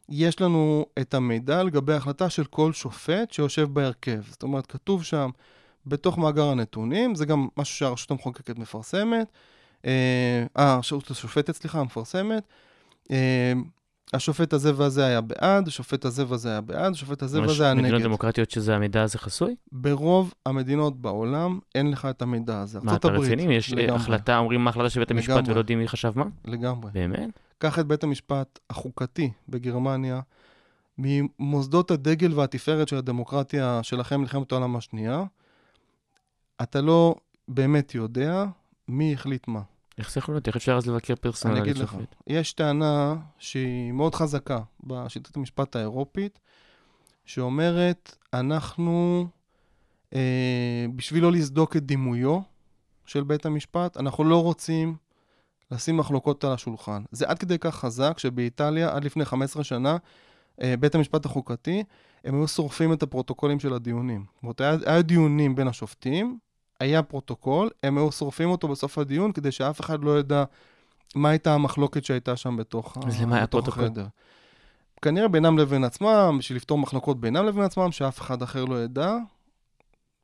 [0.09, 4.21] יש לנו את המידע לגבי החלטה של כל שופט שיושב בהרכב.
[4.29, 5.31] זאת אומרת, כתוב שם
[5.87, 9.33] בתוך מאגר הנתונים, זה גם משהו שהרשות המחוקקת מפרסמת,
[9.85, 12.43] אה, הרשות השופטת, סליחה, מפרסמת.
[13.11, 13.53] אה,
[14.13, 17.79] השופט הזה והזה היה בעד, השופט הזה והזה היה בעד, השופט הזה והזה היה יש
[17.79, 18.05] מדינות נגד.
[18.05, 19.57] דמוקרטיות שזה המידע הזה חסוי?
[19.73, 22.79] ברוב המדינות בעולם אין לך את המידע הזה.
[22.83, 23.55] מה, אתה רציני?
[23.55, 25.51] יש אה, לגמרי, החלטה, אומרים מה החלטה של בית המשפט לגמרי.
[25.51, 26.25] ולא יודעים מי חשב מה?
[26.45, 26.91] לגמרי.
[26.95, 27.31] באמת?
[27.59, 30.21] קח את בית המשפט החוקתי בגרמניה,
[30.99, 35.25] ממוסדות הדגל והתפארת של הדמוקרטיה שלכם מלחמת העולם השנייה,
[36.63, 37.15] אתה לא
[37.49, 38.45] באמת יודע
[38.89, 39.61] מי החליט מה.
[39.99, 40.47] איך זה יכול להיות?
[40.47, 42.15] איך אפשר אז לבקר אני פרסונלית אגיד לך, שופט?
[42.27, 46.39] יש טענה שהיא מאוד חזקה בשיטת המשפט האירופית,
[47.25, 49.27] שאומרת, אנחנו,
[50.15, 52.41] אה, בשביל לא לסדוק את דימויו
[53.07, 54.97] של בית המשפט, אנחנו לא רוצים
[55.71, 57.03] לשים מחלוקות על השולחן.
[57.13, 59.97] זה עד כדי כך חזק שבאיטליה, עד לפני 15 שנה,
[60.63, 61.85] אה, בית המשפט החוקתי,
[62.25, 64.25] הם היו שורפים את הפרוטוקולים של הדיונים.
[64.35, 66.39] זאת אומרת, היה, היה דיונים בין השופטים,
[66.83, 70.45] היה פרוטוקול, הם היו שורפים אותו בסוף הדיון כדי שאף אחד לא ידע
[71.15, 73.85] מה הייתה המחלוקת שהייתה שם בתוך, ה- אז למה היה בתוך פרוטוקול?
[73.85, 74.07] החדר.
[75.03, 79.17] כנראה בינם לבין עצמם, בשביל לפתור מחלוקות בינם לבין עצמם, שאף אחד אחר לא ידע,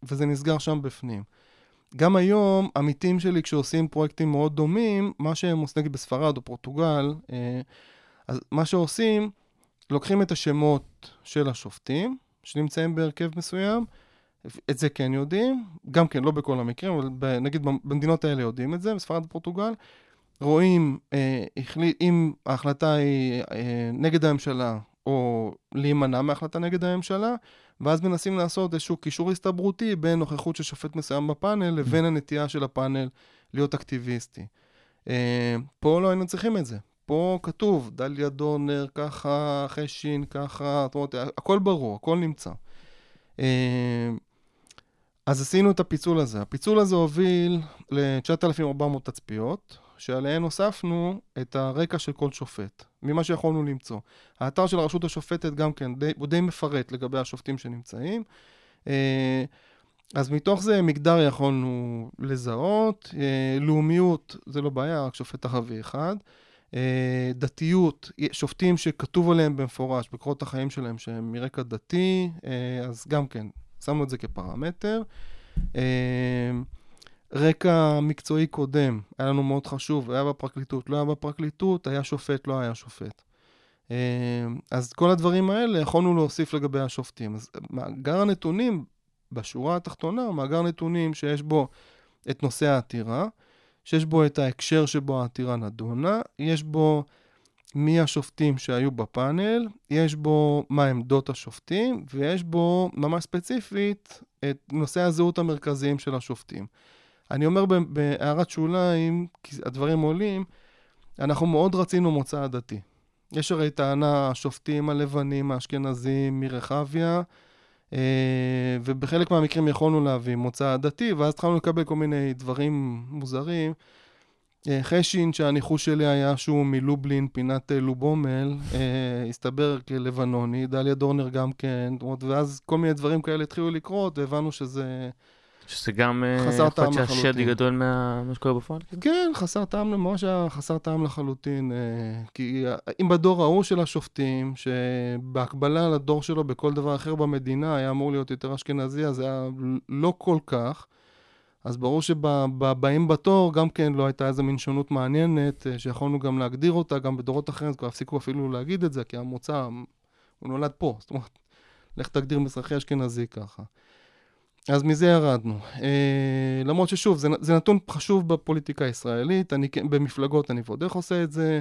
[0.03, 1.23] וזה נסגר שם בפנים.
[1.97, 7.15] גם היום, עמיתים שלי, כשעושים פרויקטים מאוד דומים, מה שהם עושים, נגיד בספרד או פורטוגל,
[7.33, 7.61] אה,
[8.29, 9.31] אז מה שעושים,
[9.91, 13.85] לוקחים את השמות של השופטים, שנמצאים בהרכב מסוים,
[14.71, 18.75] את זה כן יודעים, גם כן, לא בכל המקרים, אבל ב, נגיד במדינות האלה יודעים
[18.75, 19.73] את זה, בספרד ופורטוגל,
[20.41, 27.35] רואים אה, החליט, אם ההחלטה היא אה, נגד הממשלה, או להימנע מההחלטה נגד הממשלה,
[27.81, 32.65] ואז מנסים לעשות איזשהו קישור הסתברותי בין נוכחות של שופט מסוים בפאנל לבין הנטייה של
[32.65, 33.09] הפאנל
[33.55, 34.47] להיות אקטיביסטי.
[35.09, 36.79] אה, פה לא היינו צריכים את זה.
[37.07, 42.51] פה כתוב, דליה דורנר ככה, חשין ככה, זאת אומרת, הכל ברור, הכל נמצא.
[43.41, 44.11] אה,
[45.29, 46.43] אז עשינו את הפיצול הזה.
[46.43, 47.61] הפיצול הזה הוביל
[47.91, 54.01] ל-9,400 תצפיות, שעליהן הוספנו את הרקע של כל שופט, ממה שיכולנו למצוא.
[54.41, 58.23] האתר של הרשות השופטת גם כן, די, הוא די מפרט לגבי השופטים שנמצאים.
[58.89, 59.45] אה,
[60.15, 66.17] אז מתוך זה מגדר יכולנו לזהות, אה, לאומיות זה לא בעיה, רק שופט ערבי אחד.
[66.75, 72.31] אה, דתיות, שופטים שכתוב עליהם במפורש בקורות החיים שלהם שהם מרקע דתי,
[72.89, 73.47] אז גם כן,
[73.89, 75.03] שמנו את זה כפרמטר.
[75.77, 76.51] אה,
[77.33, 82.61] רקע מקצועי קודם, היה לנו מאוד חשוב, היה בפרקליטות, לא היה בפרקליטות, היה שופט, לא
[82.61, 83.23] היה שופט.
[83.91, 83.97] אה,
[84.71, 87.35] אז כל הדברים האלה יכולנו להוסיף לגבי השופטים.
[87.35, 88.85] אז מאגר הנתונים,
[89.33, 91.69] בשורה התחתונה, הוא מאגר נתונים שיש בו
[92.31, 93.27] את נושא העתירה,
[93.85, 97.05] שיש בו את ההקשר שבו העתירה נדונה, יש בו
[97.75, 105.03] מי השופטים שהיו בפאנל, יש בו מה עמדות השופטים, ויש בו ממש ספציפית את נושאי
[105.03, 106.67] הזהות המרכזיים של השופטים.
[107.31, 110.45] אני אומר בהערת שוליים, כי הדברים עולים,
[111.19, 112.81] אנחנו מאוד רצינו מוצא עדתי.
[113.33, 117.23] יש הרי טענה, השופטים הלבנים, האשכנזים מרחביה,
[117.93, 117.99] אה,
[118.85, 123.73] ובחלק מהמקרים יכולנו להביא מוצא עדתי, ואז התחלנו לקבל כל מיני דברים מוזרים.
[124.69, 131.29] אה, חשין, שהניחוש שלי היה שהוא מלובלין, פינת אה, לובומל, אה, הסתבר כלבנוני, דליה דורנר
[131.29, 135.11] גם כן, ואז כל מיני דברים כאלה התחילו לקרות, והבנו שזה...
[135.67, 137.49] שזה גם חסר טעם להיות שהשד לחלוטין.
[137.49, 138.81] גדול ממה שקורה בפועל?
[138.89, 139.03] כאילו?
[139.03, 141.73] כן, חסר טעם, ממש היה חסר טעם לחלוטין.
[142.35, 142.65] כי
[143.03, 148.31] אם בדור ההוא של השופטים, שבהקבלה לדור שלו בכל דבר אחר במדינה היה אמור להיות
[148.31, 149.49] יותר אשכנזי, אז זה היה
[149.89, 150.87] לא כל כך.
[151.69, 156.39] אז ברור שבבאים בתור גם כן לא הייתה איזו מין שונות מעניינת, אה, שיכולנו גם
[156.39, 159.69] להגדיר אותה, גם בדורות אחרים, אז כבר הפסיקו אפילו להגיד את זה, כי המוצא,
[160.39, 160.97] הוא נולד פה.
[161.01, 161.39] זאת אומרת,
[161.97, 163.63] לך תגדיר מזרחי אשכנזי ככה.
[164.69, 165.59] אז מזה ירדנו.
[165.83, 170.93] אה, למרות ששוב, זה, זה נתון חשוב בפוליטיקה הישראלית, אני כן- במפלגות אני ועוד איך
[170.93, 171.61] עושה את זה.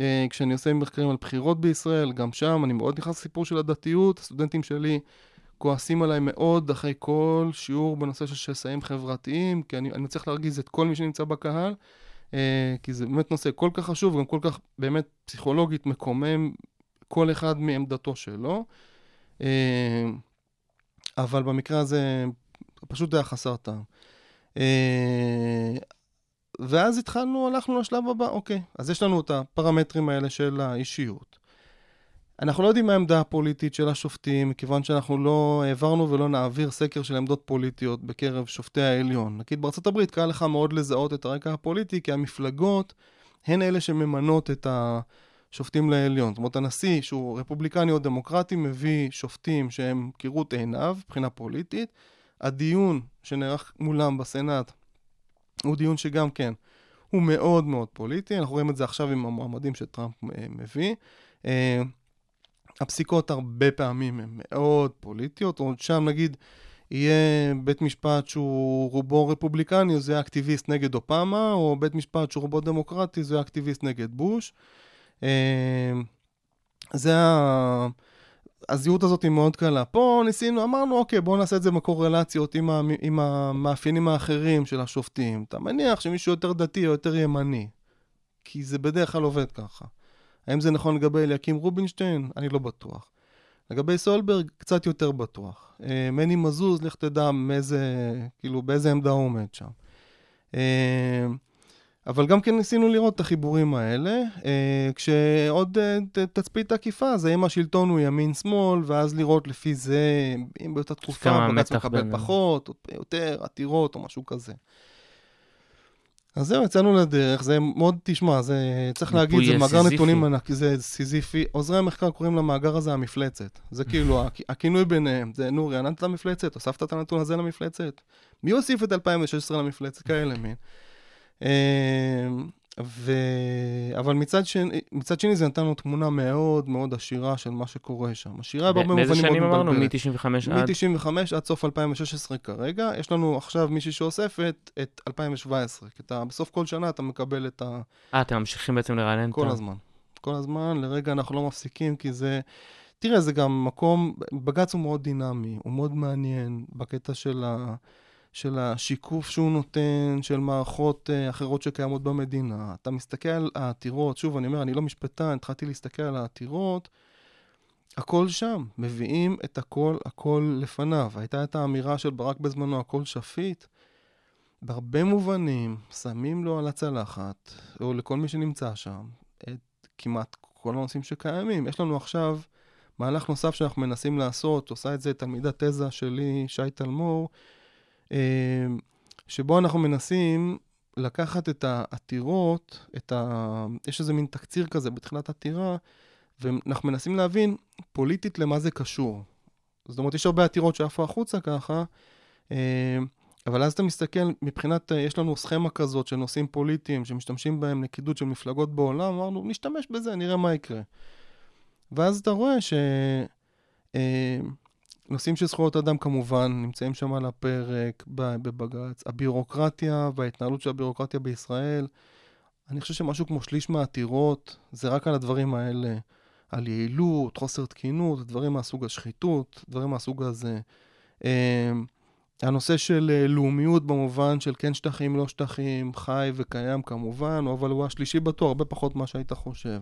[0.00, 4.18] אה, כשאני עושה מחקרים על בחירות בישראל, גם שם אני מאוד נכנס לסיפור של הדתיות.
[4.18, 5.00] הסטודנטים שלי
[5.62, 10.58] כועסים עליי מאוד אחרי כל שיעור בנושא של שסעים חברתיים, כי אני, אני צריך להרגיז
[10.58, 11.74] את כל מי שנמצא בקהל,
[12.34, 16.52] אה, כי זה באמת נושא כל כך חשוב, גם כל כך באמת פסיכולוגית מקומם,
[17.08, 18.64] כל אחד מעמדתו שלו.
[19.40, 20.04] אה,
[21.18, 22.24] אבל במקרה הזה
[22.88, 23.82] פשוט היה חסר טעם.
[24.56, 25.74] אה,
[26.58, 31.41] ואז התחלנו, הלכנו לשלב הבא, אוקיי, אז יש לנו את הפרמטרים האלה של האישיות.
[32.40, 37.02] אנחנו לא יודעים מה העמדה הפוליטית של השופטים, מכיוון שאנחנו לא העברנו ולא נעביר סקר
[37.02, 39.38] של עמדות פוליטיות בקרב שופטי העליון.
[39.38, 42.94] נגיד בארצות הברית קל לך מאוד לזהות את הרקע הפוליטי, כי המפלגות
[43.46, 46.30] הן אלה שממנות את השופטים לעליון.
[46.30, 51.92] זאת אומרת, הנשיא, שהוא רפובליקני או דמוקרטי, מביא שופטים שהם כראות עיניו, מבחינה פוליטית.
[52.40, 54.72] הדיון שנערך מולם בסנאט
[55.64, 56.52] הוא דיון שגם כן,
[57.10, 58.38] הוא מאוד מאוד פוליטי.
[58.38, 60.94] אנחנו רואים את זה עכשיו עם המועמדים שטראמפ אה, מביא.
[62.80, 66.36] הפסיקות הרבה פעמים הן מאוד פוליטיות, או שם נגיד
[66.90, 72.60] יהיה בית משפט שהוא רובו רפובליקני, זה אקטיביסט נגד אופמה, או בית משפט שהוא רובו
[72.60, 74.52] דמוקרטי, זה אקטיביסט נגד בוש.
[75.22, 75.92] אה,
[76.92, 77.86] זה ה...
[78.68, 79.84] הזהות הזאת היא מאוד קלה.
[79.84, 82.70] פה ניסינו, אמרנו, אוקיי, בואו נעשה את זה בקורלציות עם.
[83.00, 85.44] עם המאפיינים האחרים של השופטים.
[85.48, 87.68] אתה מניח שמישהו יותר דתי או יותר ימני,
[88.44, 89.84] כי זה בדרך כלל עובד ככה.
[90.46, 92.30] האם זה נכון לגבי אליקים רובינשטיין?
[92.36, 93.10] אני לא בטוח.
[93.70, 95.74] לגבי סולברג, קצת יותר בטוח.
[95.82, 97.80] אה, מני מזוז, לך תדע מאיזה,
[98.38, 99.66] כאילו, באיזה עמדה הוא עומד שם.
[100.54, 101.26] אה,
[102.06, 105.78] אבל גם כן ניסינו לראות את החיבורים האלה, אה, כשעוד
[106.32, 110.34] תצפית עקיפה, זה אם השלטון הוא ימין-שמאל, ואז לראות לפי זה,
[110.66, 114.52] אם באותה תקופה בג"ץ מקבל פחות, או יותר, עתירות או משהו כזה.
[116.36, 120.82] אז זהו, יצאנו לדרך, זה מאוד, תשמע, זה, צריך להגיד, זה מאגר נתונים ענק, זה
[120.82, 121.44] סיזיפי.
[121.52, 123.58] עוזרי המחקר קוראים למאגר הזה המפלצת.
[123.70, 128.00] זה כאילו, הכינוי ביניהם, זה נורי, עננת למפלצת, הוספת את הנתון הזה למפלצת.
[128.42, 130.02] מי הוסיף את 2016 למפלצת?
[130.02, 130.54] כאלה מין.
[132.80, 133.12] ו...
[133.98, 138.14] אבל מצד שני, מצד שני זה נתן לנו תמונה מאוד מאוד עשירה של מה שקורה
[138.14, 138.40] שם.
[138.40, 139.22] עשירה בהרבה מובנים מאוד מבלבלת.
[139.22, 139.72] מאיזה שנים אמרנו?
[139.72, 140.70] מ-95 עד?
[140.90, 142.90] מ-95 עד סוף 2016 כרגע.
[142.98, 145.88] יש לנו עכשיו מישהי שאוספת את 2017.
[145.90, 147.80] כי אתה, בסוף כל שנה אתה מקבל את ה...
[148.14, 149.40] אה, אתם ממשיכים בעצם לרענן את ה...
[149.40, 149.74] כל הזמן.
[150.20, 152.40] כל הזמן, לרגע אנחנו לא מפסיקים, כי זה...
[152.98, 154.14] תראה, זה גם מקום...
[154.32, 157.74] בג"ץ הוא מאוד דינמי, הוא מאוד מעניין בקטע של ה...
[158.32, 162.74] של השיקוף שהוא נותן, של מערכות uh, אחרות שקיימות במדינה.
[162.74, 166.88] אתה מסתכל על העתירות, שוב, אני אומר, אני לא משפטן, התחלתי להסתכל על העתירות,
[167.96, 171.12] הכל שם, מביאים את הכל, הכל לפניו.
[171.14, 173.64] הייתה את האמירה של ברק בזמנו, הכל שפיט.
[174.62, 181.02] בהרבה מובנים, שמים לו על הצלחת, או לכל מי שנמצא שם, את כמעט כל הנושאים
[181.02, 181.66] שקיימים.
[181.66, 182.40] יש לנו עכשיו
[182.98, 187.28] מהלך נוסף שאנחנו מנסים לעשות, עושה את זה תלמידת תזה שלי, שי תלמור,
[189.28, 190.58] שבו אנחנו מנסים
[190.96, 193.66] לקחת את העתירות, את ה...
[193.88, 195.76] יש איזה מין תקציר כזה בתחילת עתירה,
[196.40, 197.56] ואנחנו מנסים להבין
[197.92, 199.22] פוליטית למה זה קשור.
[199.88, 201.84] זאת אומרת, יש הרבה עתירות שעפו החוצה ככה,
[202.50, 202.56] אמ,
[203.46, 208.16] אבל אז אתה מסתכל, מבחינת, יש לנו סכמה כזאת של נושאים פוליטיים שמשתמשים בהם לקידוד
[208.16, 210.80] של מפלגות בעולם, אמרנו, נשתמש בזה, נראה מה יקרה.
[211.92, 212.72] ואז אתה רואה ש...
[215.12, 219.02] נושאים של זכויות אדם כמובן נמצאים שם על הפרק בבג"ץ.
[219.06, 221.86] הבירוקרטיה וההתנהלות של הבירוקרטיה בישראל,
[222.70, 225.96] אני חושב שמשהו כמו שליש מהעתירות זה רק על הדברים האלה.
[226.50, 230.60] על יעילות, חוסר תקינות, דברים מהסוג השחיתות, דברים מהסוג הזה.
[231.24, 231.84] אמ,
[232.42, 237.86] הנושא של אה, לאומיות במובן של כן שטחים, לא שטחים, חי וקיים כמובן, אבל הוא
[237.86, 239.80] השלישי בתור, הרבה פחות ממה שהיית חושב.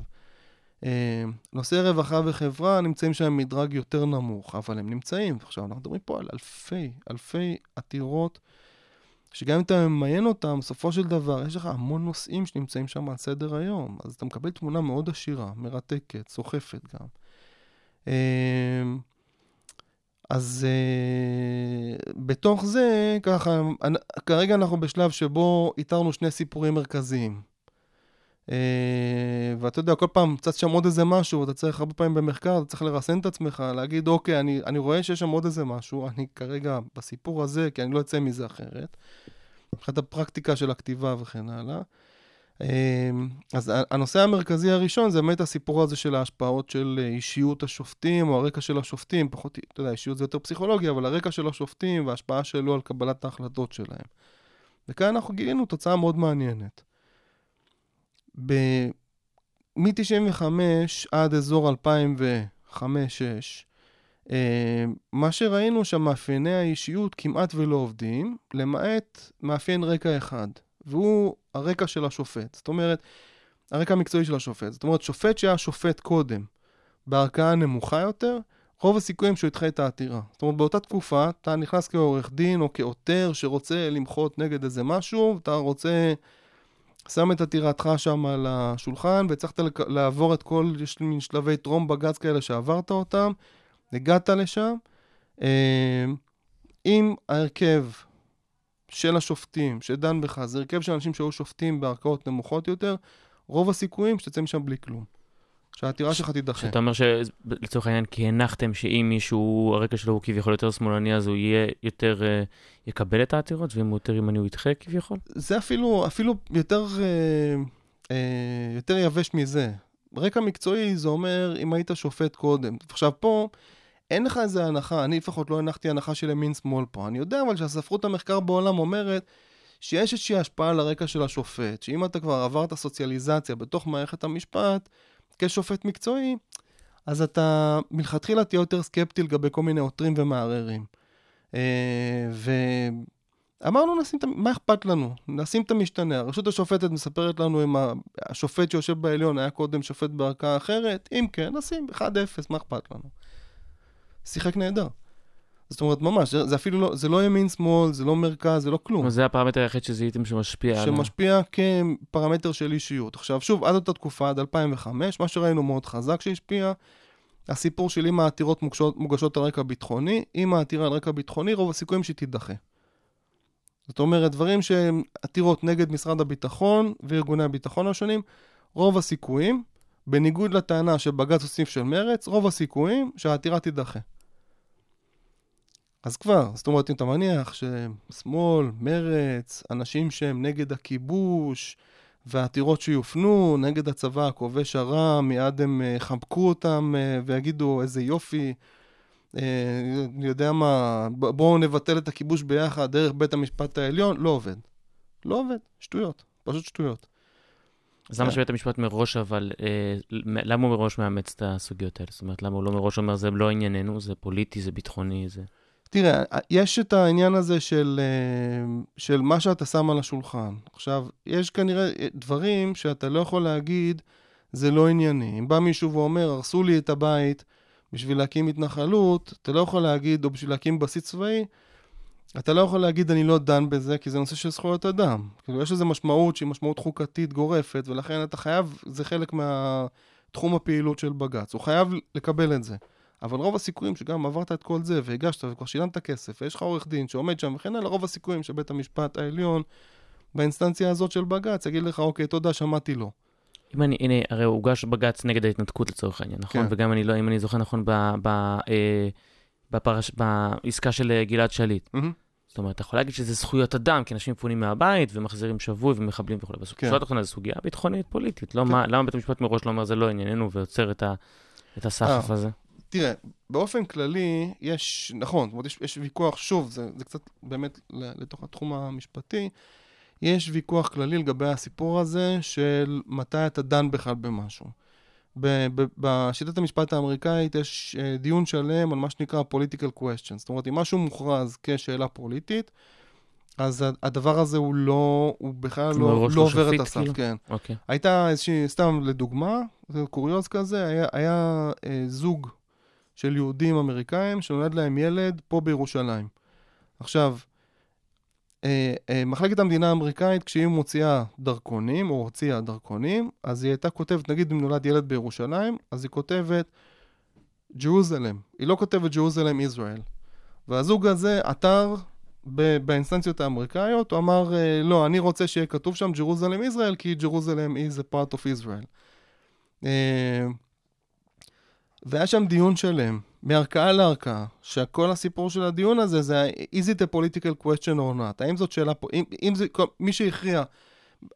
[0.84, 5.38] אה, נושאי רווחה וחברה נמצאים שם במדרג יותר נמוך, אבל הם נמצאים.
[5.42, 8.38] עכשיו, אנחנו מדברים פה על אלפי, אלפי עתירות,
[9.32, 13.16] שגם אם אתה ממיין אותם, בסופו של דבר, יש לך המון נושאים שנמצאים שם על
[13.16, 13.98] סדר היום.
[14.04, 17.06] אז אתה מקבל תמונה מאוד עשירה, מרתקת, סוחפת גם.
[18.08, 18.82] אה,
[20.30, 23.60] אז uh, בתוך זה, ככה,
[24.26, 27.42] כרגע אנחנו בשלב שבו איתרנו שני סיפורים מרכזיים.
[28.50, 32.58] אה, ואתה יודע, כל פעם צץ שם עוד איזה משהו, אתה צריך הרבה פעמים במחקר,
[32.58, 36.08] אתה צריך לרסן את עצמך, להגיד, אוקיי, אני, אני רואה שיש שם עוד איזה משהו,
[36.08, 38.96] אני כרגע בסיפור הזה, כי אני לא אצא מזה אחרת.
[39.74, 41.80] מבחינת הפרקטיקה של הכתיבה וכן הלאה.
[42.62, 43.10] אה,
[43.54, 48.60] אז הנושא המרכזי הראשון זה באמת הסיפור הזה של ההשפעות של אישיות השופטים, או הרקע
[48.60, 52.74] של השופטים, פחות, אתה יודע, אישיות זה יותר פסיכולוגיה, אבל הרקע של השופטים וההשפעה שלו
[52.74, 54.06] על קבלת ההחלטות שלהם.
[54.88, 56.89] וכאן אנחנו גילינו תוצאה מאוד מעניינת.
[59.76, 60.42] מ-95
[61.12, 62.80] עד אזור 2005-2006,
[64.30, 70.48] אה, מה שראינו שמאפייני האישיות כמעט ולא עובדים, למעט מאפיין רקע אחד,
[70.86, 72.54] והוא הרקע של השופט.
[72.54, 73.02] זאת אומרת,
[73.70, 74.72] הרקע המקצועי של השופט.
[74.72, 76.44] זאת אומרת, שופט שהיה שופט קודם,
[77.06, 78.38] בערכאה נמוכה יותר,
[78.80, 80.20] רוב הסיכויים שהוא ידחה את העתירה.
[80.32, 85.38] זאת אומרת, באותה תקופה, אתה נכנס כעורך דין או כעותר שרוצה למחות נגד איזה משהו,
[85.42, 86.12] אתה רוצה
[87.08, 92.18] שם את עתירתך שם על השולחן, והצלחת לעבור את כל, יש מין שלבי טרום בג"ץ
[92.18, 93.32] כאלה שעברת אותם,
[93.92, 94.74] הגעת לשם.
[96.86, 97.86] אם ההרכב
[98.88, 102.96] של השופטים שדן בך זה הרכב של אנשים שהיו שופטים בערכאות נמוכות יותר,
[103.46, 105.19] רוב הסיכויים שתצא משם בלי כלום.
[105.76, 106.60] שהעתירה שלך תידחה.
[106.66, 111.26] שאתה אומר שלצורך העניין כי הנחתם שאם מישהו, הרקע שלו הוא כביכול יותר שמאלני, אז
[111.26, 112.42] הוא יהיה יותר, אה,
[112.86, 115.18] יקבל את העתירות, ואם הוא יותר ימני הוא ידחה כביכול?
[115.34, 117.04] זה אפילו, אפילו יותר, אה,
[118.10, 119.72] אה, יותר יבש מזה.
[120.16, 122.76] רקע מקצועי זה אומר אם היית שופט קודם.
[122.88, 123.48] עכשיו פה,
[124.10, 127.08] אין לך איזה הנחה, אני לפחות לא הנחתי הנחה של ימין שמאל פה.
[127.08, 129.26] אני יודע אבל שהספרות המחקר בעולם אומרת
[129.80, 134.88] שיש איזושהי השפעה על הרקע של השופט, שאם אתה כבר עברת סוציאליזציה בתוך מערכת המשפט,
[135.40, 136.36] כשופט מקצועי,
[137.06, 140.84] אז אתה מלכתחילה תהיה יותר סקפטי לגבי כל מיני עותרים ומערערים.
[141.54, 142.50] אה, ו...
[143.66, 145.14] אמרנו, נשים את, מה אכפת לנו?
[145.28, 146.18] נשים את המשתנה.
[146.18, 147.76] הרשות השופטת מספרת לנו אם
[148.28, 152.00] השופט שיושב בעליון היה קודם שופט בערכאה אחרת, אם כן, נשים 1-0,
[152.50, 153.10] מה אכפת לנו?
[154.24, 154.88] שיחק נהדר.
[155.70, 159.10] זאת אומרת, ממש, זה, אפילו לא, זה לא ימין-שמאל, זה לא מרכז, זה לא כלום.
[159.10, 160.88] זה הפרמטר היחיד שזיהיתם שמשפיע על...
[160.88, 163.14] ה- שמשפיע כפרמטר של אישיות.
[163.14, 166.72] עכשיו, שוב, עד אותה תקופה, עד 2005, מה שראינו מאוד חזק שהשפיע,
[167.48, 171.70] הסיפור של אם העתירות מוגשות, מוגשות על רקע ביטחוני, אם העתירה על רקע ביטחוני, רוב
[171.70, 172.52] הסיכויים שהיא תידחה.
[173.88, 178.22] זאת אומרת, דברים שהם עתירות נגד משרד הביטחון וארגוני הביטחון השונים,
[178.74, 179.62] רוב הסיכויים,
[180.06, 183.98] בניגוד לטענה שבג"ץ הוסיף של מרץ, רוב הסיכויים שהעתירה תידחה.
[186.02, 191.76] אז כבר, זאת אומרת, אם אתה מניח ששמאל, מרץ, אנשים שהם נגד הכיבוש,
[192.26, 198.54] והעתירות שיופנו נגד הצבא הכובש הרע, מיד הם אה, יחבקו אותם אה, ויגידו איזה יופי,
[199.36, 199.42] אה,
[200.16, 204.56] אני יודע מה, בואו נבטל את הכיבוש ביחד דרך בית המשפט העליון, לא עובד.
[205.24, 207.06] לא עובד, שטויות, פשוט שטויות.
[208.10, 208.30] אז למה.
[208.30, 212.10] שבית המשפט מראש, אבל אה, למה הוא מראש מאמץ את הסוגיות האלה?
[212.12, 215.42] זאת אומרת, למה הוא לא מראש אומר, זה לא ענייננו, זה פוליטי, זה ביטחוני, זה...
[215.90, 220.54] תראה, יש את העניין הזה של, אה, של מה שאתה שם על השולחן.
[220.72, 224.02] עכשיו, יש כנראה דברים שאתה לא יכול להגיד,
[224.52, 225.38] זה לא ענייני.
[225.38, 227.44] אם בא מישהו ואומר, הרסו לי את הבית
[227.92, 231.44] בשביל להקים התנחלות, אתה לא יכול להגיד, או בשביל להקים בסיס צבאי,
[232.38, 235.28] אתה לא יכול להגיד, אני לא דן בזה, כי זה נושא של זכויות אדם.
[235.44, 240.98] כאילו, יש לזה משמעות שהיא משמעות חוקתית גורפת, ולכן אתה חייב, זה חלק מהתחום הפעילות
[240.98, 241.54] של בג"ץ.
[241.54, 242.76] הוא חייב לקבל את זה.
[243.22, 246.88] אבל רוב הסיכויים שגם עברת את כל זה והגשת וכבר שילמת כסף ויש לך עורך
[246.88, 249.62] דין שעומד שם וכן הלאה, רוב הסיכויים שבית המשפט העליון
[250.34, 253.10] באינסטנציה הזאת של בג"ץ יגיד לך, אוקיי, תודה, שמעתי לא.
[253.74, 256.62] אם אני, הנה, הרי הוגש בג"ץ נגד ההתנתקות לצורך העניין, נכון?
[256.62, 256.68] כן.
[256.70, 257.90] וגם אני לא, אם אני זוכר נכון, ב,
[258.22, 259.08] ב, אה,
[259.70, 261.88] בפרש, בעסקה של אה, גלעד שליט.
[261.94, 262.12] מהמם.
[262.48, 266.38] זאת אומרת, אתה יכול להגיד שזה זכויות אדם, כי אנשים מפונים מהבית ומחזירים שבוי ומחבלים
[266.42, 266.52] וכו'.
[266.60, 266.86] בסוף, כן.
[266.86, 268.54] בשורה התחתונה זו סוגיה ביטחונית פוליטית.
[268.54, 268.70] לא כן.
[268.70, 271.14] מה, למה בית המשפט מראש לא אומר זה לא ענייננו ויוצר את, ה,
[271.78, 272.34] את הסחף אה.
[272.34, 272.48] הזה?
[272.90, 273.12] תראה,
[273.50, 278.42] באופן כללי, יש, נכון, זאת אומרת, יש, יש ויכוח, שוב, זה, זה קצת באמת לתוך
[278.42, 279.48] התחום המשפטי,
[280.22, 284.66] יש ויכוח כללי לגבי הסיפור הזה של מתי אתה דן בכלל במשהו.
[285.36, 290.36] ב- ב- בשיטת המשפט האמריקאית יש אה, דיון שלם על מה שנקרא political question.
[290.36, 292.70] זאת אומרת, אם משהו מוכרז כשאלה פוליטית,
[293.58, 297.14] אז הדבר הזה הוא לא, הוא בכלל לא, לא לא עובר את הסף, כאילו?
[297.14, 297.36] כן.
[297.50, 297.76] אוקיי.
[297.88, 299.60] הייתה איזושהי, סתם לדוגמה,
[300.10, 302.46] קוריוז כזה, היה, היה אה, זוג
[303.20, 306.28] של יהודים אמריקאים שנולד להם ילד פה בירושלים.
[307.00, 307.36] עכשיו,
[308.64, 314.30] אה, אה, מחלקת המדינה האמריקאית, כשהיא מוציאה דרכונים, או הוציאה דרכונים, אז היא הייתה כותבת,
[314.30, 316.66] נגיד אם נולד ילד בירושלים, אז היא כותבת
[317.76, 318.38] ג'רוזלם.
[318.58, 320.00] היא לא כותבת ג'רוזלם ישראל.
[320.68, 321.94] והזוג הזה עתר
[322.84, 327.76] באינסטנציות האמריקאיות, הוא אמר, אה, לא, אני רוצה שיהיה כתוב שם ג'רוזלם ישראל, כי ג'רוזלם
[327.76, 328.86] is a part of Israel.
[332.02, 337.16] והיה שם דיון שלם, מערכאה לערכאה, שכל הסיפור של הדיון הזה זה is it a
[337.16, 338.44] political question or not?
[338.44, 339.66] האם זאת שאלה, פה- אם, אם זה,
[340.00, 340.62] מי שהכריע,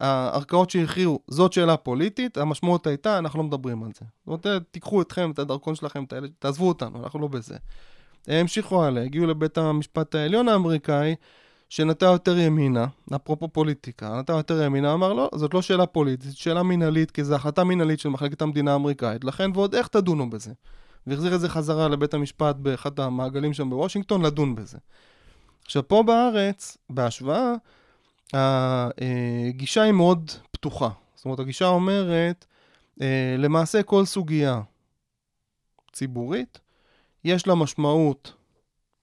[0.00, 4.04] הערכאות שהכריעו, זאת שאלה פוליטית, המשמעות הייתה, אנחנו לא מדברים על זה.
[4.26, 6.04] זאת אומרת, תיקחו אתכם, את הדרכון שלכם,
[6.38, 7.56] תעזבו אותנו, אנחנו לא בזה.
[8.26, 11.14] הם המשיכו הלאה, הגיעו לבית המשפט העליון האמריקאי,
[11.74, 16.38] שנטה יותר ימינה, אפרופו פוליטיקה, נטה יותר ימינה, אמר לא, זאת לא שאלה פוליטית, זאת
[16.38, 20.52] שאלה מינהלית, כי זו החלטה מינהלית של מחלקת המדינה האמריקאית, לכן ועוד איך תדונו בזה.
[21.06, 24.78] והחזיר את זה חזרה לבית המשפט באחד המעגלים שם בוושינגטון לדון בזה.
[25.64, 27.52] עכשיו, פה בארץ, בהשוואה,
[29.48, 30.88] הגישה היא מאוד פתוחה.
[31.14, 32.46] זאת אומרת, הגישה אומרת,
[33.00, 34.60] אה, למעשה כל סוגיה
[35.92, 36.60] ציבורית,
[37.24, 38.32] יש לה משמעות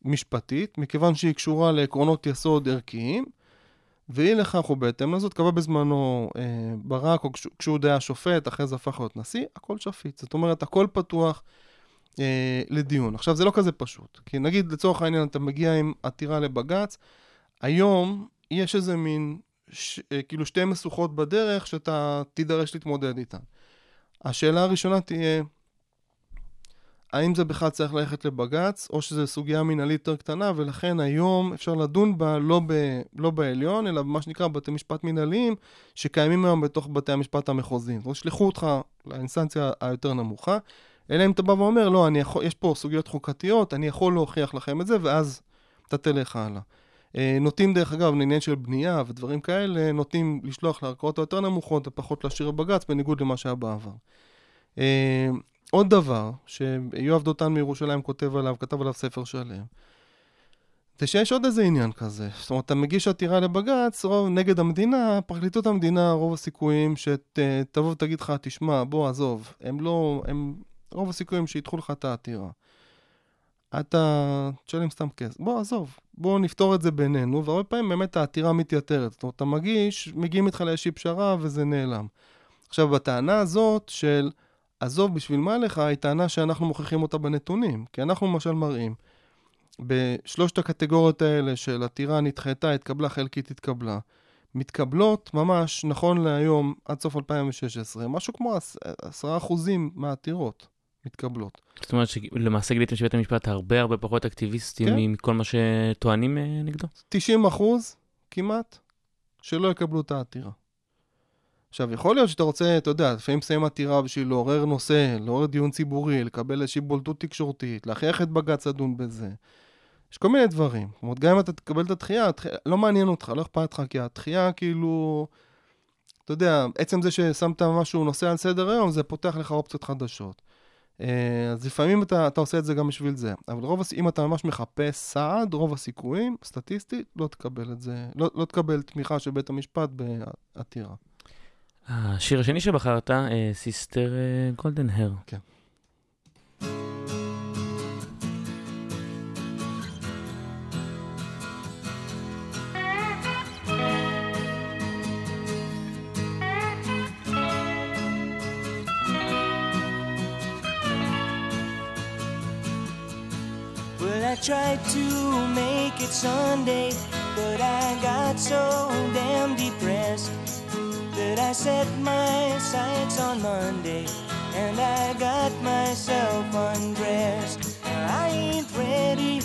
[0.05, 3.25] משפטית, מכיוון שהיא קשורה לעקרונות יסוד ערכיים,
[4.09, 8.75] ואי לכך ובהתאם לזאת קבע בזמנו אה, ברק, או כש, כשהוא די שופט, אחרי זה
[8.75, 10.19] הפך להיות נשיא, הכל שפיט.
[10.19, 11.43] זאת אומרת, הכל פתוח
[12.19, 13.15] אה, לדיון.
[13.15, 14.19] עכשיו, זה לא כזה פשוט.
[14.25, 16.97] כי נגיד, לצורך העניין, אתה מגיע עם עתירה לבג"ץ,
[17.61, 19.39] היום יש איזה מין,
[19.69, 23.37] ש, אה, כאילו שתי משוכות בדרך שאתה תידרש להתמודד איתן.
[24.25, 25.43] השאלה הראשונה תהיה,
[27.13, 31.75] האם זה בכלל צריך ללכת לבג"ץ, או שזו סוגיה מנהלית יותר קטנה, ולכן היום אפשר
[31.75, 35.55] לדון בה לא, ב, לא בעליון, אלא במה שנקרא בתי משפט מנהליים,
[35.95, 38.01] שקיימים היום בתוך בתי המשפט המחוזיים.
[38.01, 38.67] זאת שלחו אותך
[39.05, 40.57] לאינסטנציה היותר נמוכה,
[41.11, 44.81] אלא אם אתה בא ואומר, לא, יכול, יש פה סוגיות חוקתיות, אני יכול להוכיח לכם
[44.81, 45.41] את זה, ואז
[45.87, 46.61] אתה תלך הלאה.
[47.15, 52.23] אה, נוטים, דרך אגב, לעניין של בנייה ודברים כאלה, נוטים לשלוח לערכאות היותר נמוכות ופחות
[52.23, 53.91] להשאיר בבג"ץ, בניגוד למה שהיה בעבר.
[55.71, 59.63] עוד דבר, שיואב דותן מירושלים כותב עליו, כתב עליו ספר שלם,
[60.99, 62.29] זה שיש עוד איזה עניין כזה.
[62.39, 68.21] זאת אומרת, אתה מגיש עתירה לבג"ץ, רוב נגד המדינה, פרקליטות המדינה, רוב הסיכויים שתבוא ותגיד
[68.21, 70.55] לך, תשמע, בוא, עזוב, הם לא, הם,
[70.91, 72.49] רוב הסיכויים שידחו לך את העתירה.
[73.79, 75.39] אתה תשלם סתם כסף.
[75.39, 79.11] בוא, עזוב, בוא נפתור את זה בינינו, והרבה פעמים באמת העתירה מתייתרת.
[79.11, 82.07] זאת אומרת, אתה מגיש, מגיעים איתך לאיזושהי פשרה וזה נעלם.
[82.69, 84.31] עכשיו, בטענה הזאת של
[84.81, 87.85] עזוב, בשביל מה לך, היא טענה שאנחנו מוכיחים אותה בנתונים.
[87.93, 88.95] כי אנחנו למשל מראים,
[89.79, 93.99] בשלושת הקטגוריות האלה של עתירה נדחתה, התקבלה, חלקית התקבלה,
[94.55, 98.57] מתקבלות ממש, נכון להיום, עד סוף 2016, משהו כמו
[99.21, 99.23] 10%
[99.95, 100.67] מהעתירות
[101.05, 101.61] מתקבלות.
[101.81, 104.95] זאת אומרת שלמעשה גיליתם שבית המשפט הרבה הרבה פחות אקטיביסטים כן.
[104.97, 106.87] מכל מה שטוענים אה, נגדו?
[107.09, 107.95] 90 אחוז
[108.31, 108.77] כמעט
[109.41, 110.51] שלא יקבלו את העתירה.
[111.71, 115.71] עכשיו, יכול להיות שאתה רוצה, אתה יודע, לפעמים שמים עתירה בשביל לעורר נושא, לעורר דיון
[115.71, 119.29] ציבורי, לקבל איזושהי בולטות תקשורתית, להכריח את בג"ץ לדון בזה.
[120.11, 120.87] יש כל מיני דברים.
[120.93, 123.81] זאת אומרת, גם אם אתה תקבל את הדחייה, התחייה, לא מעניין אותך, לא אכפת לך,
[123.89, 125.27] כי הדחייה כאילו...
[126.25, 130.41] אתה יודע, עצם זה ששמת משהו נושא על סדר היום, זה פותח לך אופציות חדשות.
[131.01, 133.33] אה, אז לפעמים אתה, אתה עושה את זה גם בשביל זה.
[133.47, 138.29] אבל רוב, אם אתה ממש מחפש סעד, רוב הסיכויים, סטטיסטית, לא תקבל את זה, לא,
[138.35, 140.95] לא תקבל תמיכה של בית המשפט בעתירה.
[141.89, 143.09] השיר השני שבחרת,
[143.53, 144.11] Sister
[144.55, 145.11] Golden Hair.
[145.27, 145.37] כן.
[164.31, 165.05] I tried to
[165.61, 166.89] make it Sunday,
[167.35, 168.63] but I got so
[169.13, 170.31] damn depressed
[171.35, 174.05] that I set my sights on Monday
[174.53, 177.79] and I got myself undressed.
[177.85, 179.39] I ain't ready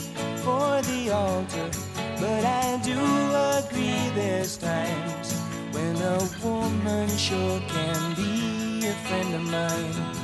[0.45, 1.70] for the altar,
[2.18, 2.99] but I do
[3.61, 5.32] agree there's times
[5.70, 10.15] when a woman sure can be a friend of mine.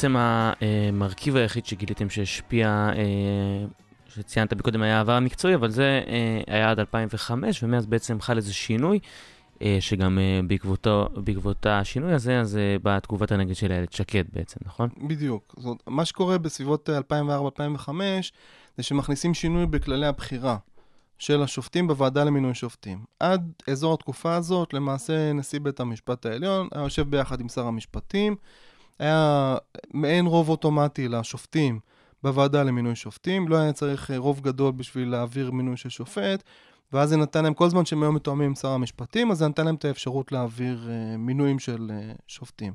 [0.00, 3.66] בעצם המרכיב היחיד שגיליתם שהשפיע, אה,
[4.08, 8.54] שציינת מקודם היה העבר המקצועי, אבל זה אה, היה עד 2005, ומאז בעצם חל איזה
[8.54, 8.98] שינוי,
[9.62, 14.60] אה, שגם בעקבותו, בעקבות השינוי הזה, אז אה, באה תגובת הנגד של איילת שקד בעצם,
[14.66, 14.88] נכון?
[15.08, 15.54] בדיוק.
[15.58, 16.98] זאת, מה שקורה בסביבות אה,
[17.88, 17.90] 2004-2005
[18.76, 20.56] זה שמכניסים שינוי בכללי הבחירה
[21.18, 23.04] של השופטים בוועדה למינוי שופטים.
[23.18, 28.36] עד אזור התקופה הזאת, למעשה נשיא בית המשפט העליון היה יושב ביחד עם שר המשפטים,
[29.00, 29.56] היה
[29.94, 31.80] מעין רוב אוטומטי לשופטים
[32.22, 36.42] בוועדה למינוי שופטים, לא היה צריך אה, רוב גדול בשביל להעביר מינוי של שופט,
[36.92, 39.64] ואז זה נתן להם, כל זמן שהם היו מתואמים עם שר המשפטים, אז זה נתן
[39.64, 42.72] להם את האפשרות להעביר אה, מינויים של אה, שופטים.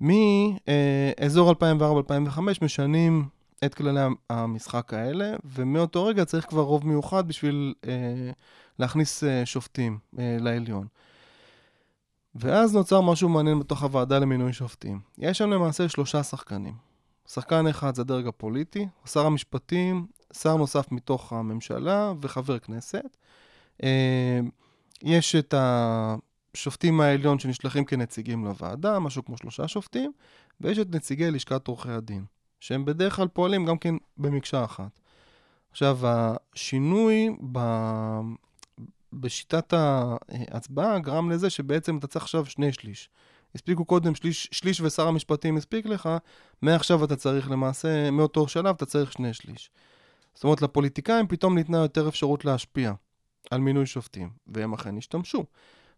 [0.00, 3.28] מאזור 2004-2005 משנים
[3.64, 4.00] את כללי
[4.30, 8.30] המשחק האלה, ומאותו רגע צריך כבר רוב מיוחד בשביל אה,
[8.78, 10.86] להכניס אה, שופטים אה, לעליון.
[12.34, 15.00] ואז נוצר משהו מעניין בתוך הוועדה למינוי שופטים.
[15.18, 16.74] יש שם למעשה שלושה שחקנים.
[17.28, 23.16] שחקן אחד זה הדרג הפוליטי, שר המשפטים, שר נוסף מתוך הממשלה וחבר כנסת.
[23.82, 24.40] אה,
[25.02, 30.12] יש את השופטים העליון שנשלחים כנציגים לוועדה, משהו כמו שלושה שופטים,
[30.60, 32.24] ויש את נציגי לשכת עורכי הדין,
[32.60, 35.00] שהם בדרך כלל פועלים גם כן במקשה אחת.
[35.70, 37.28] עכשיו, השינוי.
[39.12, 43.08] בשיטת ההצבעה גרם לזה שבעצם אתה צריך עכשיו שני שליש.
[43.54, 46.08] הספיקו קודם שליש, שליש ושר המשפטים הספיק לך,
[46.62, 49.70] מעכשיו אתה צריך למעשה, מאותו שלב אתה צריך שני שליש.
[50.34, 52.92] זאת אומרת, לפוליטיקאים פתאום ניתנה יותר אפשרות להשפיע
[53.50, 55.44] על מינוי שופטים, והם אכן השתמשו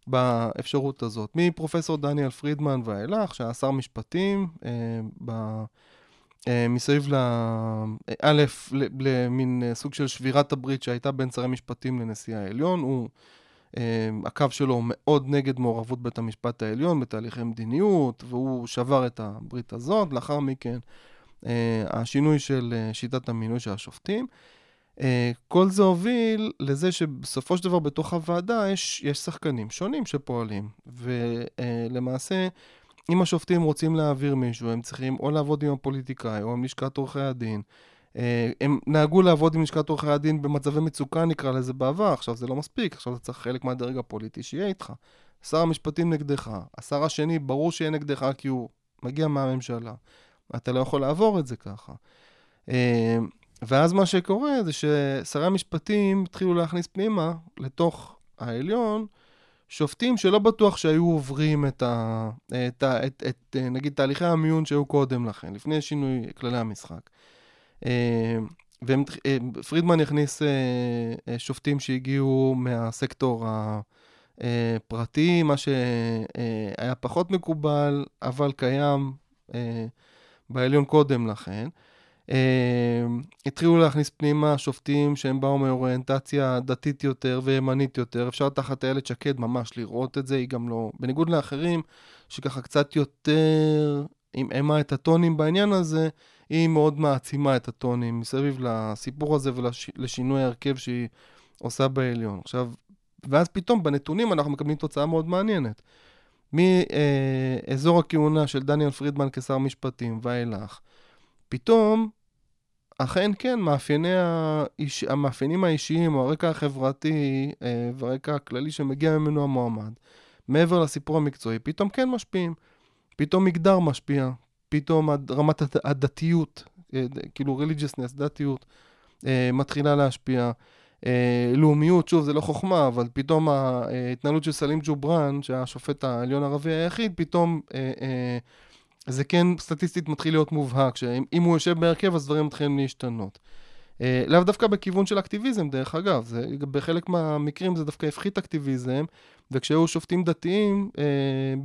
[0.07, 1.31] באפשרות הזאת.
[1.35, 5.65] מפרופסור דניאל פרידמן ואילך, שהיה שר משפטים, אה.
[6.49, 7.16] אה, מסביב ל...
[8.22, 8.45] א',
[9.01, 12.80] למין אה, סוג של שבירת הברית שהייתה בין שרי משפטים לנשיא העליון.
[12.80, 13.09] הוא,
[13.76, 19.72] אה, הקו שלו מאוד נגד מעורבות בית המשפט העליון בתהליכי מדיניות, והוא שבר את הברית
[19.72, 20.12] הזאת.
[20.12, 20.78] לאחר מכן,
[21.86, 24.26] השינוי של שיטת המינוי של השופטים.
[25.49, 32.49] כל זה הוביל לזה שבסופו של דבר בתוך הוועדה יש, יש שחקנים שונים שפועלים, ולמעשה
[33.11, 37.21] אם השופטים רוצים להעביר מישהו, הם צריכים או לעבוד עם הפוליטיקאי או עם לשכת עורכי
[37.21, 37.63] הדין.
[38.17, 42.47] אה, הם נהגו לעבוד עם לשכת עורכי הדין במצבי מצוקה, נקרא לזה בעבר, עכשיו זה
[42.47, 44.93] לא מספיק, עכשיו אתה צריך חלק מהדרג הפוליטי שיהיה איתך.
[45.43, 48.69] שר המשפטים נגדך, השר השני ברור שיהיה נגדך כי הוא
[49.03, 49.95] מגיע מהממשלה.
[50.57, 51.93] אתה לא יכול לעבור את זה ככה.
[52.69, 53.19] אה,
[53.63, 59.07] ואז מה שקורה זה ששרי המשפטים התחילו להכניס פנימה, לתוך העליון,
[59.77, 62.31] שופטים שלא בטוח שהיו עוברים את, ה,
[62.68, 67.11] את, ה, את, את, נגיד תהליכי המיון שהיו קודם לכן, לפני שינוי כללי המשחק.
[67.87, 68.39] אה,
[68.83, 73.47] ופרידמן הכניס אה, שופטים שהגיעו מהסקטור
[74.39, 79.12] הפרטי, מה שהיה פחות מקובל, אבל קיים
[79.55, 79.87] אה,
[80.51, 81.68] בעליון קודם לכן.
[82.31, 82.33] Uh,
[83.47, 88.29] התחילו להכניס פנימה שופטים שהם באו מאוריינטציה דתית יותר וימנית יותר.
[88.29, 90.91] אפשר תחת איילת שקד ממש לראות את זה, היא גם לא...
[91.01, 91.83] בניגוד לאחרים,
[92.29, 94.05] שככה קצת יותר
[94.35, 96.09] עמעמה את הטונים בעניין הזה,
[96.51, 101.09] היא מאוד מעצימה את הטונים מסביב לסיפור הזה ולשינוי ההרכב שהיא
[101.61, 102.41] עושה בעליון.
[102.45, 102.72] עכשיו,
[103.29, 105.83] ואז פתאום בנתונים אנחנו מקבלים תוצאה מאוד מעניינת.
[106.53, 110.81] מאזור הכהונה של דניאל פרידמן כשר משפטים ואילך,
[111.55, 112.09] פתאום,
[112.99, 119.93] אכן כן, מאפייני האיש, המאפיינים האישיים או הרקע החברתי אה, והרקע הכללי שמגיע ממנו המועמד,
[120.49, 122.55] מעבר לסיפור המקצועי, פתאום כן משפיעים.
[123.17, 124.31] פתאום מגדר משפיע,
[124.69, 128.67] פתאום רמת הדתיות, אה, כאילו religiousness, דתיות,
[129.27, 130.53] אה, מתחילה להשפיע.
[131.07, 136.73] אה, לאומיות, שוב, זה לא חוכמה, אבל פתאום ההתנהלות של סלים ג'ובראן, שהשופט העליון הערבי
[136.73, 137.61] היחיד, פתאום
[139.07, 143.39] זה כן סטטיסטית מתחיל להיות מובהק, שאם הוא יושב בהרכב אז דברים מתחילים להשתנות.
[144.01, 149.05] אה, לאו דווקא בכיוון של אקטיביזם, דרך אגב, זה, בחלק מהמקרים זה דווקא הפחית אקטיביזם,
[149.51, 151.05] וכשהיו שופטים דתיים, אה,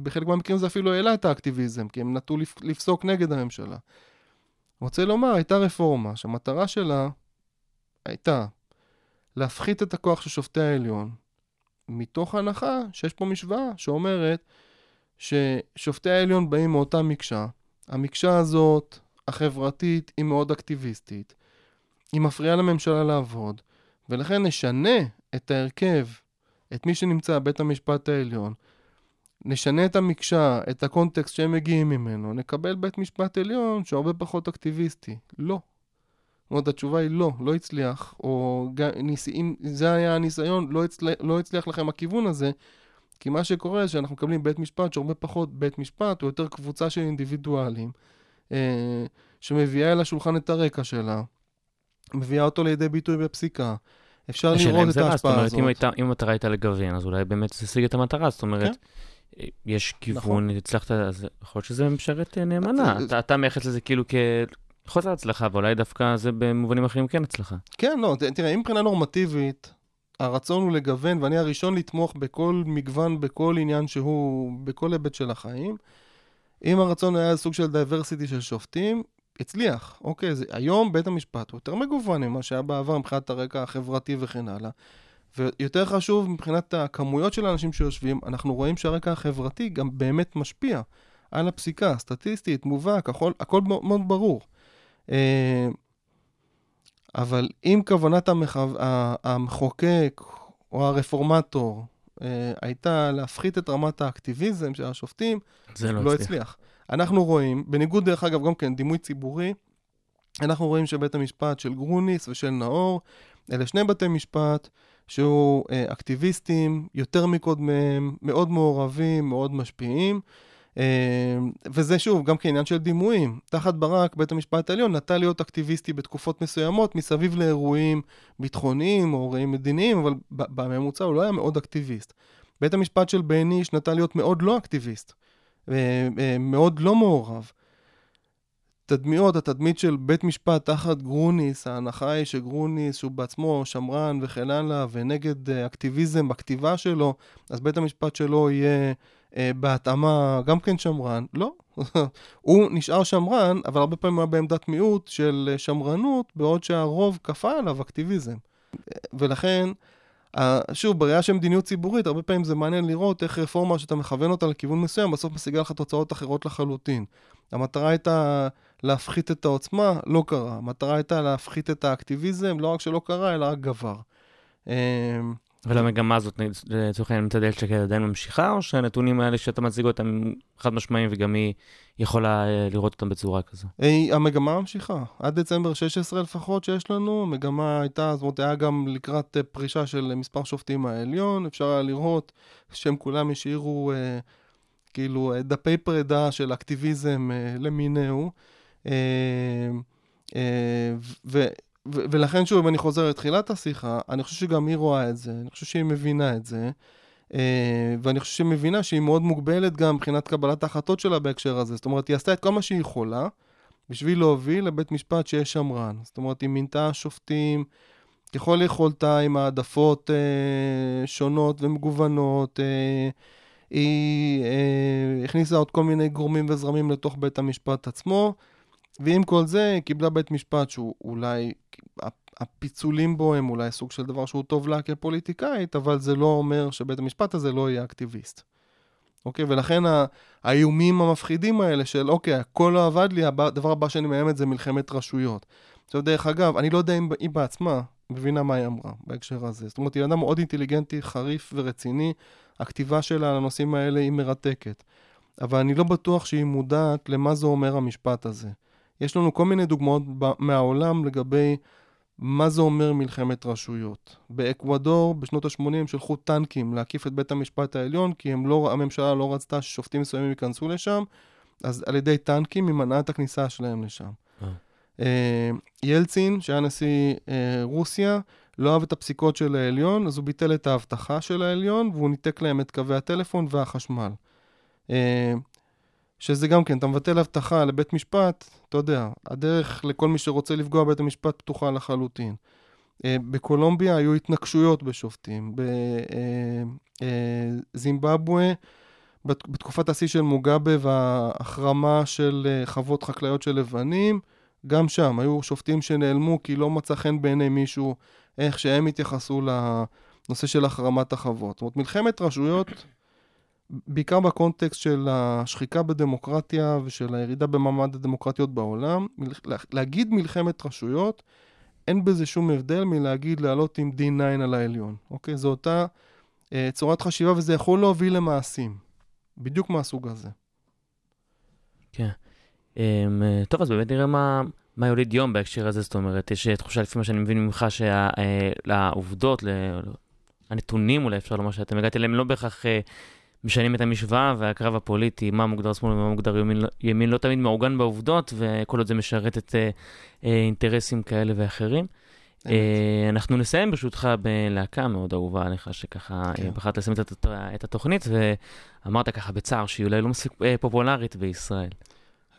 [0.04, 3.78] בחלק מהמקרים זה אפילו העלה את האקטיביזם, כי הם נטו לפ, לפסוק נגד הממשלה.
[4.82, 7.10] רוצה לומר, הייתה רפורמה שהמטרה שלה
[8.06, 8.46] הייתה
[9.36, 11.12] להפחית את הכוח של שופטי העליון,
[11.90, 14.44] מתוך הנחה שיש פה משוואה שאומרת
[15.20, 17.46] ששופטי העליון באים מאותה מקשה.
[17.88, 21.36] המקשה הזאת, החברתית, היא מאוד אקטיביסטית.
[22.14, 23.62] היא מפריעה לממשלה לעבוד,
[24.10, 24.98] ולכן נשנה
[25.36, 26.08] את ההרכב,
[26.74, 28.54] את מי שנמצא בבית המשפט העליון,
[29.46, 34.48] נשנה את המקשה, את הקונטקסט שהם מגיעים ממנו, נקבל בית משפט עליון שהוא הרבה פחות
[34.48, 35.18] אקטיביסטי.
[35.38, 35.60] לא.
[36.44, 38.68] זאת אומרת, התשובה היא לא, לא הצליח, או
[39.34, 42.52] אם זה היה הניסיון, לא הצליח, לא הצליח לכם הכיוון הזה,
[43.20, 46.90] כי מה שקורה זה שאנחנו מקבלים בית משפט שהרבה פחות בית משפט, הוא יותר קבוצה
[46.90, 47.92] של אינדיבידואלים,
[48.52, 49.06] אה,
[49.40, 51.22] שמביאה אל השולחן את הרקע שלה,
[52.14, 53.76] מביאה אותו לידי ביטוי בפסיקה.
[54.30, 55.60] אפשר לראות את זה רע, זאת ההשפעה אומרת, הזאת.
[55.60, 58.78] אם הייתה- אם המטרה הייתה לגוון, אז אולי באמת זה השיג את המטרה, זאת אומרת,
[59.36, 59.44] כן.
[59.66, 60.00] יש נכון.
[60.02, 62.96] כיוון, הצלחת, אז יכול להיות שזה משרת אה, נאמנה.
[63.00, 64.04] זה- אתה- אתה מייחס לזה כאילו
[64.88, 67.56] כחוסר הצלחה, ואולי דווקא זה במובנים אחרים כן הצלחה.
[67.78, 69.74] כן, לא, תראה, אם מבחינה נורמטיבית,
[70.20, 75.78] הרצון הוא לגוון, ואני הראשון לתמוך בכל מגוון, בכל עניין שהוא, בכל היבט של החיים.
[76.66, 79.04] אם הרצון היה סוג של diversity של שופטים,
[79.40, 80.00] הצליח.
[80.04, 84.48] אוקיי, זה, היום בית המשפט הוא יותר מגוון ממה שהיה בעבר מבחינת הרקע החברתי וכן
[84.48, 84.70] הלאה.
[85.38, 90.82] ויותר חשוב, מבחינת הכמויות של האנשים שיושבים, אנחנו רואים שהרקע החברתי גם באמת משפיע
[91.32, 94.42] על הפסיקה, סטטיסטית, מובהק, הכל, הכל מאוד, ברור.
[97.16, 98.68] אבל אם כוונת המחו...
[99.24, 100.22] המחוקק
[100.72, 101.86] או הרפורמטור
[102.22, 105.40] אה, הייתה להפחית את רמת האקטיביזם של השופטים,
[105.76, 106.26] זה לא, לא הצליח.
[106.26, 106.58] הצליח.
[106.90, 109.54] אנחנו רואים, בניגוד דרך אגב, גם כן דימוי ציבורי,
[110.42, 113.02] אנחנו רואים שבית המשפט של גרוניס ושל נאור,
[113.52, 114.68] אלה שני בתי משפט
[115.08, 120.22] שהוא אה, אקטיביסטים, יותר מקודמיהם, מאוד מעורבים, מאוד משפיעים.
[120.80, 123.40] אה, וזה שוב, גם כעניין של דימויים.
[123.50, 128.02] תחת ברק, בית המשפט העליון נטה להיות אקטיביסטי בתקופות מסוימות מסביב לאירועים
[128.40, 132.14] ביטחוניים או אירועים מדיניים, אבל בממוצע הוא לא היה מאוד אקטיביסט.
[132.62, 135.14] בית המשפט של בייניש נטה להיות מאוד לא אקטיביסט,
[135.70, 137.52] אה, אה, מאוד לא מעורב.
[138.86, 144.86] תדמיות, התדמית של בית משפט תחת גרוניס, ההנחה היא שגרוניס, שהוא בעצמו שמרן וכן הלאה,
[144.92, 147.14] ונגד אה, אקטיביזם בכתיבה שלו,
[147.50, 148.94] אז בית המשפט שלו יהיה
[149.38, 151.26] בהתאמה גם כן שמרן.
[151.34, 151.52] לא,
[152.42, 157.52] הוא נשאר שמרן, אבל הרבה פעמים היה בעמדת מיעוט של אה, שמרנות, בעוד שהרוב כפה
[157.52, 158.36] עליו אקטיביזם.
[158.76, 159.70] אה, ולכן,
[160.74, 164.48] שוב, בראייה של מדיניות ציבורית, הרבה פעמים זה מעניין לראות איך רפורמה שאתה מכוון אותה
[164.48, 167.06] לכיוון מסוים, בסוף משיגה לך תוצאות אחרות לחלוטין.
[167.52, 168.48] המטרה הייתה
[168.84, 170.56] להפחית את העוצמה, לא קרה.
[170.58, 173.96] המטרה הייתה להפחית את האקטיביזם, לא רק שלא קרה, אלא רק גבר.
[175.66, 179.86] אבל המגמה הזאת, לצורך העניין, מצד איילת שקד עדיין ממשיכה, או שהנתונים האלה שאתה מציג
[179.86, 181.54] אותם חד משמעיים וגם היא
[182.00, 183.68] יכולה אה, לראות אותם בצורה כזו?
[183.82, 185.04] אה, המגמה ממשיכה.
[185.20, 189.88] עד דצמבר 16 לפחות שיש לנו, המגמה הייתה, זאת אומרת, היה גם לקראת אה, פרישה
[189.88, 192.32] של מספר שופטים מהעליון, אפשר היה לראות
[192.74, 194.20] שהם כולם השאירו אה,
[194.94, 198.32] כאילו דפי פרידה של אקטיביזם אה, למיניהו.
[198.88, 198.92] אה,
[200.36, 200.94] אה,
[201.26, 201.48] ו...
[201.88, 205.32] ו- ולכן שוב, אם אני חוזר לתחילת השיחה, אני חושב שגם היא רואה את זה,
[205.32, 206.72] אני חושב שהיא מבינה את זה,
[207.34, 211.76] אה, ואני חושב שהיא מבינה שהיא מאוד מוגבלת גם מבחינת קבלת ההחלטות שלה בהקשר הזה.
[211.76, 213.28] זאת אומרת, היא עשתה את כל מה שהיא יכולה
[213.90, 215.96] בשביל להוביל לבית משפט שיהיה שמרן.
[216.04, 217.64] זאת אומרת, היא מינתה שופטים
[218.36, 222.60] ככל יכולתה עם העדפות אה, שונות ומגוונות.
[222.60, 223.10] אה,
[223.70, 228.34] היא אה, הכניסה עוד כל מיני גורמים וזרמים לתוך בית המשפט עצמו.
[229.00, 231.54] ועם כל זה, היא קיבלה בית משפט שהוא אולי,
[232.40, 236.72] הפיצולים בו הם אולי סוג של דבר שהוא טוב לה כפוליטיקאית, אבל זה לא אומר
[236.72, 238.42] שבית המשפט הזה לא יהיה אקטיביסט.
[239.26, 239.46] אוקיי?
[239.48, 239.84] ולכן
[240.44, 244.92] האיומים המפחידים האלה של, אוקיי, הכל לא עבד לי, הדבר הבא שאני מאיימת זה מלחמת
[244.92, 245.46] רשויות.
[245.86, 249.68] עכשיו, דרך אגב, אני לא יודע אם היא בעצמה מבינה מה היא אמרה בהקשר הזה.
[249.68, 252.14] זאת אומרת, היא אדם מאוד אינטליגנטי, חריף ורציני.
[252.60, 254.84] הכתיבה שלה על הנושאים האלה היא מרתקת.
[255.42, 258.50] אבל אני לא בטוח שהיא מודעת למה זה אומר המשפט הזה.
[259.02, 260.04] יש לנו כל מיני דוגמאות
[260.40, 261.58] מהעולם לגבי
[262.20, 264.16] מה זה אומר מלחמת רשויות.
[264.30, 269.16] באקוודור, בשנות ה-80, הם שלחו טנקים להקיף את בית המשפט העליון, כי הם לא, הממשלה
[269.16, 271.04] לא רצתה ששופטים מסוימים ייכנסו לשם,
[271.64, 274.10] אז על ידי טנקים היא מנעה את הכניסה שלהם לשם.
[274.44, 274.48] אה.
[275.00, 275.50] אה,
[275.84, 278.20] ילצין, שהיה נשיא אה, רוסיה,
[278.58, 282.42] לא אהב את הפסיקות של העליון, אז הוא ביטל את האבטחה של העליון, והוא ניתק
[282.42, 284.10] להם את קווי הטלפון והחשמל.
[286.20, 290.56] אה, שזה גם כן, אתה מבטל הבטחה לבית משפט, אתה יודע, הדרך לכל מי שרוצה
[290.56, 292.36] לפגוע בבית המשפט פתוחה לחלוטין.
[293.06, 295.56] אה, בקולומביה היו התנגשויות בשופטים.
[297.74, 298.54] בזימבבואה,
[299.26, 304.20] בתקופת השיא של מוגאבה וההחרמה של אה, חוות חקלאיות של לבנים,
[304.68, 307.96] גם שם היו שופטים שנעלמו כי לא מצא חן בעיני מישהו
[308.38, 311.56] איך שהם התייחסו לנושא של החרמת החוות.
[311.56, 312.68] זאת אומרת, מלחמת רשויות,
[313.70, 319.08] בעיקר בקונטקסט של השחיקה בדמוקרטיה ושל הירידה במעמד הדמוקרטיות בעולם,
[319.74, 321.24] להגיד מלחמת רשויות,
[321.88, 324.96] אין בזה שום הבדל מלהגיד לעלות עם D9 על העליון.
[325.12, 325.38] אוקיי?
[325.38, 325.86] זו אותה
[326.54, 328.78] אה, צורת חשיבה וזה יכול להוביל למעשים.
[329.38, 330.30] בדיוק מהסוג הזה.
[331.92, 332.10] כן.
[332.78, 334.42] אמ, אה, טוב, אז באמת נראה מה,
[334.78, 337.66] מה יוליד יום בהקשר הזה, זאת אומרת, יש אה, תחושה לפי מה שאני מבין ממך
[337.70, 339.44] שהעובדות,
[340.50, 342.80] הנתונים, אולי אפשר לומר שאתם הגעתם אליהם, לא בהכרח אה,
[343.44, 347.78] משנים את המשוואה, והקרב הפוליטי, מה מוגדר שמאל ומה מוגדר ימין, ימין לא תמיד מעוגן
[347.78, 349.70] בעובדות, וכל עוד זה משרת את אה,
[350.24, 351.86] אה, אינטרסים כאלה ואחרים.
[352.48, 352.54] אה,
[353.10, 356.46] אנחנו נסיים ברשותך בלהקה מאוד אהובה עליך, שככה כן.
[356.46, 357.26] אה, בחרת לשים את, הת-
[357.56, 358.06] את התוכנית,
[358.86, 361.70] ואמרת ככה בצער שהיא אולי לא מספיק אה, פופולרית בישראל.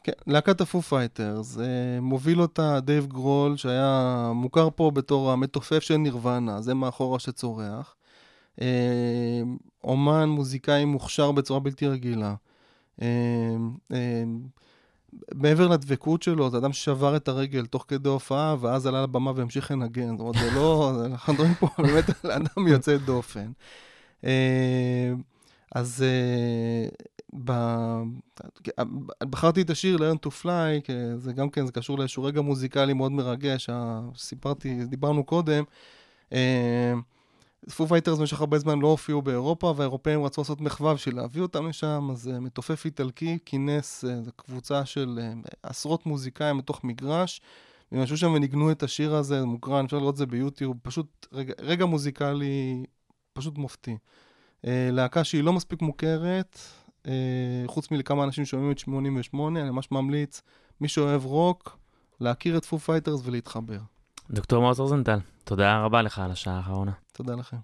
[0.05, 1.65] כן, להקת ה Foo Fighters, אה,
[2.01, 7.95] מוביל אותה דייב גרול, שהיה מוכר פה בתור המתופף של נירוונה, זה מאחורה שצורח.
[8.61, 9.43] אה,
[9.85, 12.35] אומן, מוזיקאי מוכשר בצורה בלתי רגילה.
[13.03, 13.07] אה,
[13.93, 14.23] אה,
[15.35, 19.71] מעבר לדבקות שלו, זה אדם ששבר את הרגל תוך כדי הופעה, ואז עלה לבמה והמשיך
[19.71, 20.17] לנגן.
[20.17, 23.51] זאת אומרת, זה לא, זה- אנחנו מדברים פה באמת על אדם יוצא דופן.
[25.75, 26.05] אז.
[29.31, 32.93] בחרתי את השיר Learn to Fly, כי זה גם כן, זה קשור לאיזשהו רגע מוזיקלי
[32.93, 33.71] מאוד מרגש,
[34.17, 35.65] סיפרתי, דיברנו קודם.
[37.77, 41.69] Foo Fighters במשך הרבה זמן לא הופיעו באירופה, והאירופאים רצו לעשות מחווה בשביל להביא אותם
[41.69, 45.33] לשם, אז אה, מתופף איטלקי כינס, זו קבוצה של אה,
[45.63, 47.41] עשרות מוזיקאים בתוך מגרש,
[47.93, 51.27] והם ישבו שם וניגנו את השיר הזה, זה מוקרן, אפשר לראות את זה ביוטיוב, פשוט
[51.33, 52.85] רגע, רגע מוזיקלי
[53.33, 53.97] פשוט מופתי.
[54.67, 56.59] אה, להקה שהיא לא מספיק מוכרת,
[57.07, 57.13] אה,
[57.67, 60.43] חוץ מלכמה אנשים שומעים את 88, אני ממש ממליץ,
[60.81, 61.79] מי שאוהב רוק,
[62.21, 63.79] להכיר את Foo Fighters ולהתחבר.
[64.31, 65.19] דוקטור מעוז רוזנטל,
[65.51, 66.93] תודה רבה לך על השעה האחרונה.
[67.13, 67.57] תודה לכם.